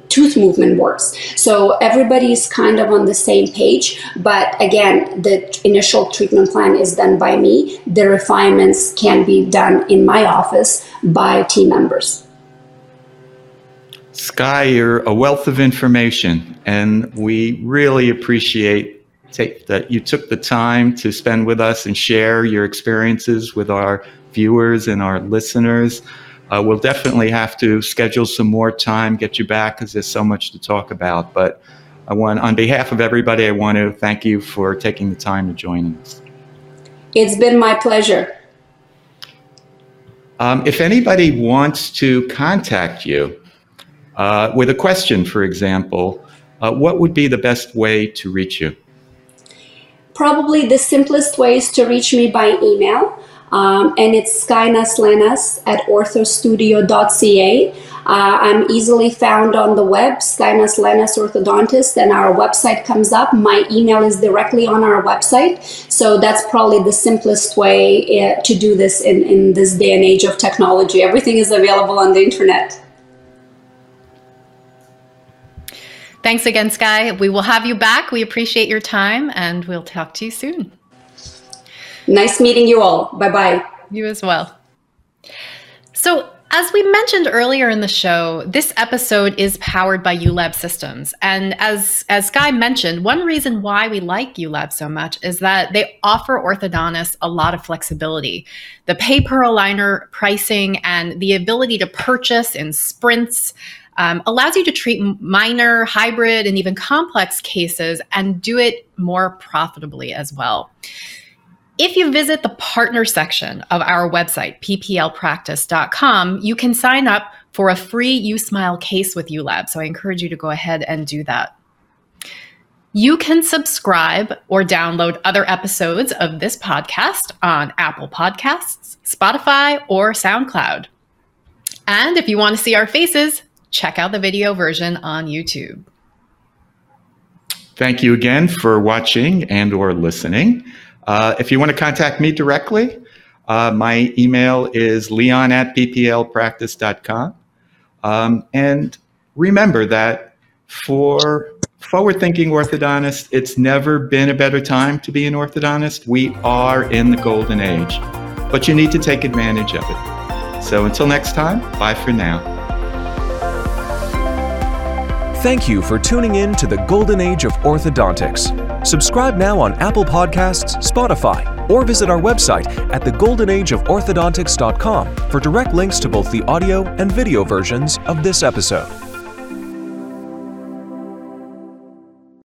tooth 0.09 0.37
movement 0.37 0.79
works. 0.79 1.15
So 1.35 1.71
everybody's 1.77 2.47
kind 2.47 2.79
of 2.79 2.91
on 2.91 3.05
the 3.05 3.13
same 3.13 3.47
page. 3.47 4.01
But 4.17 4.59
again, 4.61 5.21
the 5.21 5.59
initial 5.63 6.09
treatment 6.11 6.51
plan 6.51 6.75
is 6.75 6.95
done 6.95 7.17
by 7.17 7.37
me. 7.37 7.79
The 7.87 8.07
refinements 8.07 8.93
can 8.93 9.25
be 9.25 9.49
done 9.49 9.89
in 9.91 10.05
my 10.05 10.25
office 10.25 10.87
by 11.03 11.43
team 11.43 11.69
members. 11.69 12.25
Sky, 14.11 14.63
you're 14.63 14.99
a 15.03 15.13
wealth 15.13 15.47
of 15.47 15.59
information, 15.59 16.59
and 16.65 17.13
we 17.13 17.61
really 17.63 18.09
appreciate 18.09 18.97
take, 19.31 19.67
that 19.67 19.91
you 19.91 19.99
took 19.99 20.29
the 20.29 20.37
time 20.37 20.95
to 20.95 21.11
spend 21.11 21.45
with 21.45 21.61
us 21.61 21.85
and 21.85 21.95
share 21.95 22.43
your 22.45 22.65
experiences 22.65 23.55
with 23.55 23.69
our 23.69 24.03
viewers 24.33 24.87
and 24.87 25.01
our 25.01 25.19
listeners. 25.19 26.01
Uh, 26.49 26.63
we'll 26.65 26.79
definitely 26.79 27.29
have 27.29 27.57
to 27.57 27.81
schedule 27.81 28.25
some 28.25 28.47
more 28.47 28.71
time, 28.71 29.17
get 29.17 29.37
you 29.37 29.45
back 29.45 29.77
because 29.77 29.93
there's 29.93 30.07
so 30.07 30.23
much 30.23 30.51
to 30.51 30.59
talk 30.59 30.91
about. 30.91 31.33
But 31.33 31.61
I 32.07 32.13
want, 32.13 32.39
on 32.39 32.55
behalf 32.55 32.91
of 32.91 33.01
everybody, 33.01 33.47
I 33.47 33.51
want 33.51 33.77
to 33.77 33.91
thank 33.91 34.23
you 34.23 34.39
for 34.39 34.73
taking 34.73 35.09
the 35.09 35.15
time 35.15 35.47
to 35.47 35.53
join 35.53 35.97
us. 35.97 36.21
It's 37.13 37.37
been 37.37 37.59
my 37.59 37.75
pleasure. 37.75 38.33
Um, 40.39 40.65
if 40.65 40.79
anybody 40.79 41.31
wants 41.31 41.89
to 41.93 42.27
contact 42.27 43.05
you 43.05 43.41
uh, 44.15 44.51
with 44.55 44.69
a 44.69 44.75
question, 44.75 45.25
for 45.25 45.43
example, 45.43 46.23
uh, 46.61 46.71
what 46.71 46.99
would 46.99 47.13
be 47.13 47.27
the 47.27 47.37
best 47.37 47.75
way 47.75 48.07
to 48.07 48.31
reach 48.31 48.61
you? 48.61 48.75
Probably 50.13 50.65
the 50.65 50.77
simplest 50.77 51.37
way 51.37 51.57
is 51.57 51.71
to 51.71 51.85
reach 51.85 52.13
me 52.13 52.29
by 52.31 52.57
email. 52.61 53.19
Um, 53.51 53.93
and 53.97 54.13
it's 54.13 54.41
Sky 54.41 54.69
Naslenas 54.69 55.61
at 55.65 55.81
orthostudio.ca. 55.83 57.73
Uh, 58.07 58.37
I'm 58.41 58.71
easily 58.71 59.09
found 59.09 59.55
on 59.55 59.75
the 59.75 59.83
web, 59.83 60.21
Sky 60.21 60.53
Naslenas 60.53 61.17
Orthodontist, 61.17 61.97
and 62.01 62.11
our 62.11 62.33
website 62.33 62.85
comes 62.85 63.11
up. 63.11 63.33
My 63.33 63.65
email 63.69 64.03
is 64.03 64.21
directly 64.21 64.65
on 64.65 64.83
our 64.83 65.03
website. 65.03 65.61
So 65.91 66.17
that's 66.17 66.47
probably 66.49 66.83
the 66.83 66.93
simplest 66.93 67.57
way 67.57 68.21
uh, 68.21 68.41
to 68.43 68.55
do 68.55 68.75
this 68.75 69.01
in, 69.01 69.23
in 69.23 69.53
this 69.53 69.75
day 69.75 69.93
and 69.93 70.03
age 70.03 70.23
of 70.23 70.37
technology. 70.37 71.01
Everything 71.01 71.37
is 71.37 71.51
available 71.51 71.99
on 71.99 72.13
the 72.13 72.23
internet. 72.23 72.81
Thanks 76.23 76.45
again, 76.45 76.69
Sky. 76.69 77.11
We 77.13 77.29
will 77.29 77.41
have 77.41 77.65
you 77.65 77.75
back. 77.75 78.11
We 78.11 78.21
appreciate 78.21 78.67
your 78.67 78.81
time, 78.81 79.31
and 79.35 79.63
we'll 79.65 79.83
talk 79.83 80.13
to 80.15 80.25
you 80.25 80.31
soon. 80.31 80.76
Nice 82.07 82.39
meeting 82.39 82.67
you 82.67 82.81
all. 82.81 83.15
Bye 83.17 83.29
bye. 83.29 83.65
You 83.91 84.05
as 84.05 84.21
well. 84.21 84.57
So, 85.93 86.29
as 86.51 86.71
we 86.71 86.81
mentioned 86.83 87.27
earlier 87.29 87.69
in 87.69 87.81
the 87.81 87.89
show, 87.89 88.45
this 88.47 88.71
episode 88.77 89.37
is 89.37 89.57
powered 89.57 90.01
by 90.01 90.15
uLab 90.17 90.55
Systems. 90.55 91.13
And 91.21 91.59
as, 91.59 92.05
as 92.07 92.29
Guy 92.29 92.51
mentioned, 92.51 93.03
one 93.03 93.25
reason 93.25 93.61
why 93.61 93.89
we 93.89 93.99
like 93.99 94.35
uLab 94.35 94.71
so 94.71 94.87
much 94.87 95.19
is 95.23 95.39
that 95.39 95.73
they 95.73 95.99
offer 96.03 96.39
orthodontists 96.39 97.17
a 97.21 97.27
lot 97.27 97.53
of 97.53 97.65
flexibility. 97.65 98.45
The 98.85 98.95
pay 98.95 99.19
per 99.19 99.41
aligner 99.41 100.09
pricing 100.11 100.77
and 100.85 101.19
the 101.19 101.33
ability 101.35 101.79
to 101.79 101.87
purchase 101.87 102.55
in 102.55 102.71
sprints 102.71 103.53
um, 103.97 104.23
allows 104.25 104.55
you 104.55 104.63
to 104.63 104.71
treat 104.71 105.01
minor, 105.19 105.83
hybrid, 105.83 106.47
and 106.47 106.57
even 106.57 106.75
complex 106.75 107.41
cases 107.41 108.01
and 108.13 108.41
do 108.41 108.57
it 108.57 108.87
more 108.95 109.31
profitably 109.31 110.13
as 110.13 110.31
well. 110.31 110.71
If 111.79 111.95
you 111.95 112.11
visit 112.11 112.41
the 112.41 112.49
partner 112.49 113.05
section 113.05 113.61
of 113.69 113.81
our 113.81 114.09
website, 114.09 114.59
pplpractice.com, 114.61 116.39
you 116.39 116.55
can 116.55 116.73
sign 116.73 117.07
up 117.07 117.31
for 117.51 117.69
a 117.69 117.75
free 117.75 118.31
USmile 118.31 118.81
case 118.81 119.15
with 119.15 119.27
uLab. 119.27 119.69
So 119.69 119.79
I 119.79 119.83
encourage 119.83 120.23
you 120.23 120.29
to 120.29 120.35
go 120.35 120.49
ahead 120.49 120.83
and 120.83 121.05
do 121.05 121.23
that. 121.25 121.55
You 122.93 123.15
can 123.17 123.43
subscribe 123.43 124.33
or 124.47 124.63
download 124.63 125.21
other 125.23 125.47
episodes 125.47 126.11
of 126.13 126.39
this 126.39 126.57
podcast 126.57 127.31
on 127.43 127.71
Apple 127.77 128.07
Podcasts, 128.07 128.97
Spotify, 129.05 129.83
or 129.87 130.13
SoundCloud. 130.13 130.87
And 131.87 132.17
if 132.17 132.27
you 132.27 132.39
want 132.39 132.57
to 132.57 132.63
see 132.63 132.73
our 132.73 132.87
faces, 132.87 133.43
check 133.69 133.99
out 133.99 134.11
the 134.11 134.19
video 134.19 134.55
version 134.55 134.97
on 134.97 135.27
YouTube. 135.27 135.83
Thank 137.75 138.01
you 138.01 138.15
again 138.15 138.47
for 138.47 138.79
watching 138.79 139.43
and 139.43 139.73
or 139.73 139.93
listening. 139.93 140.65
Uh, 141.07 141.35
if 141.39 141.51
you 141.51 141.59
want 141.59 141.71
to 141.71 141.77
contact 141.77 142.19
me 142.19 142.31
directly, 142.31 142.99
uh, 143.47 143.71
my 143.71 144.13
email 144.17 144.69
is 144.73 145.09
leon 145.09 145.51
at 145.51 145.75
pplpractice.com. 145.75 147.33
Um, 148.03 148.45
and 148.53 148.97
remember 149.35 149.85
that 149.85 150.35
for 150.67 151.51
forward 151.79 152.19
thinking 152.19 152.49
orthodontists, 152.49 153.29
it's 153.31 153.57
never 153.57 153.99
been 153.99 154.29
a 154.29 154.33
better 154.33 154.59
time 154.59 154.99
to 154.99 155.11
be 155.11 155.25
an 155.25 155.33
orthodontist. 155.33 156.07
We 156.07 156.35
are 156.43 156.91
in 156.91 157.11
the 157.11 157.17
golden 157.17 157.61
age, 157.61 157.99
but 158.51 158.67
you 158.67 158.75
need 158.75 158.91
to 158.91 158.99
take 158.99 159.23
advantage 159.23 159.73
of 159.73 159.83
it. 159.87 160.61
So 160.61 160.85
until 160.85 161.07
next 161.07 161.33
time, 161.33 161.61
bye 161.79 161.93
for 161.93 162.11
now. 162.11 162.56
Thank 165.47 165.69
you 165.69 165.79
for 165.81 165.97
tuning 165.97 166.35
in 166.35 166.53
to 166.55 166.67
the 166.67 166.75
Golden 166.87 167.21
Age 167.21 167.45
of 167.45 167.53
Orthodontics. 167.63 168.85
Subscribe 168.85 169.37
now 169.37 169.57
on 169.61 169.71
Apple 169.75 170.03
Podcasts, 170.03 170.75
Spotify, 170.85 171.69
or 171.69 171.85
visit 171.85 172.09
our 172.09 172.19
website 172.19 172.67
at 172.93 173.01
thegoldenageoforthodontics.com 173.03 175.15
for 175.29 175.39
direct 175.39 175.73
links 175.73 175.99
to 175.99 176.09
both 176.09 176.29
the 176.33 176.43
audio 176.49 176.83
and 176.95 177.09
video 177.09 177.45
versions 177.45 177.97
of 178.07 178.23
this 178.23 178.43
episode. 178.43 179.06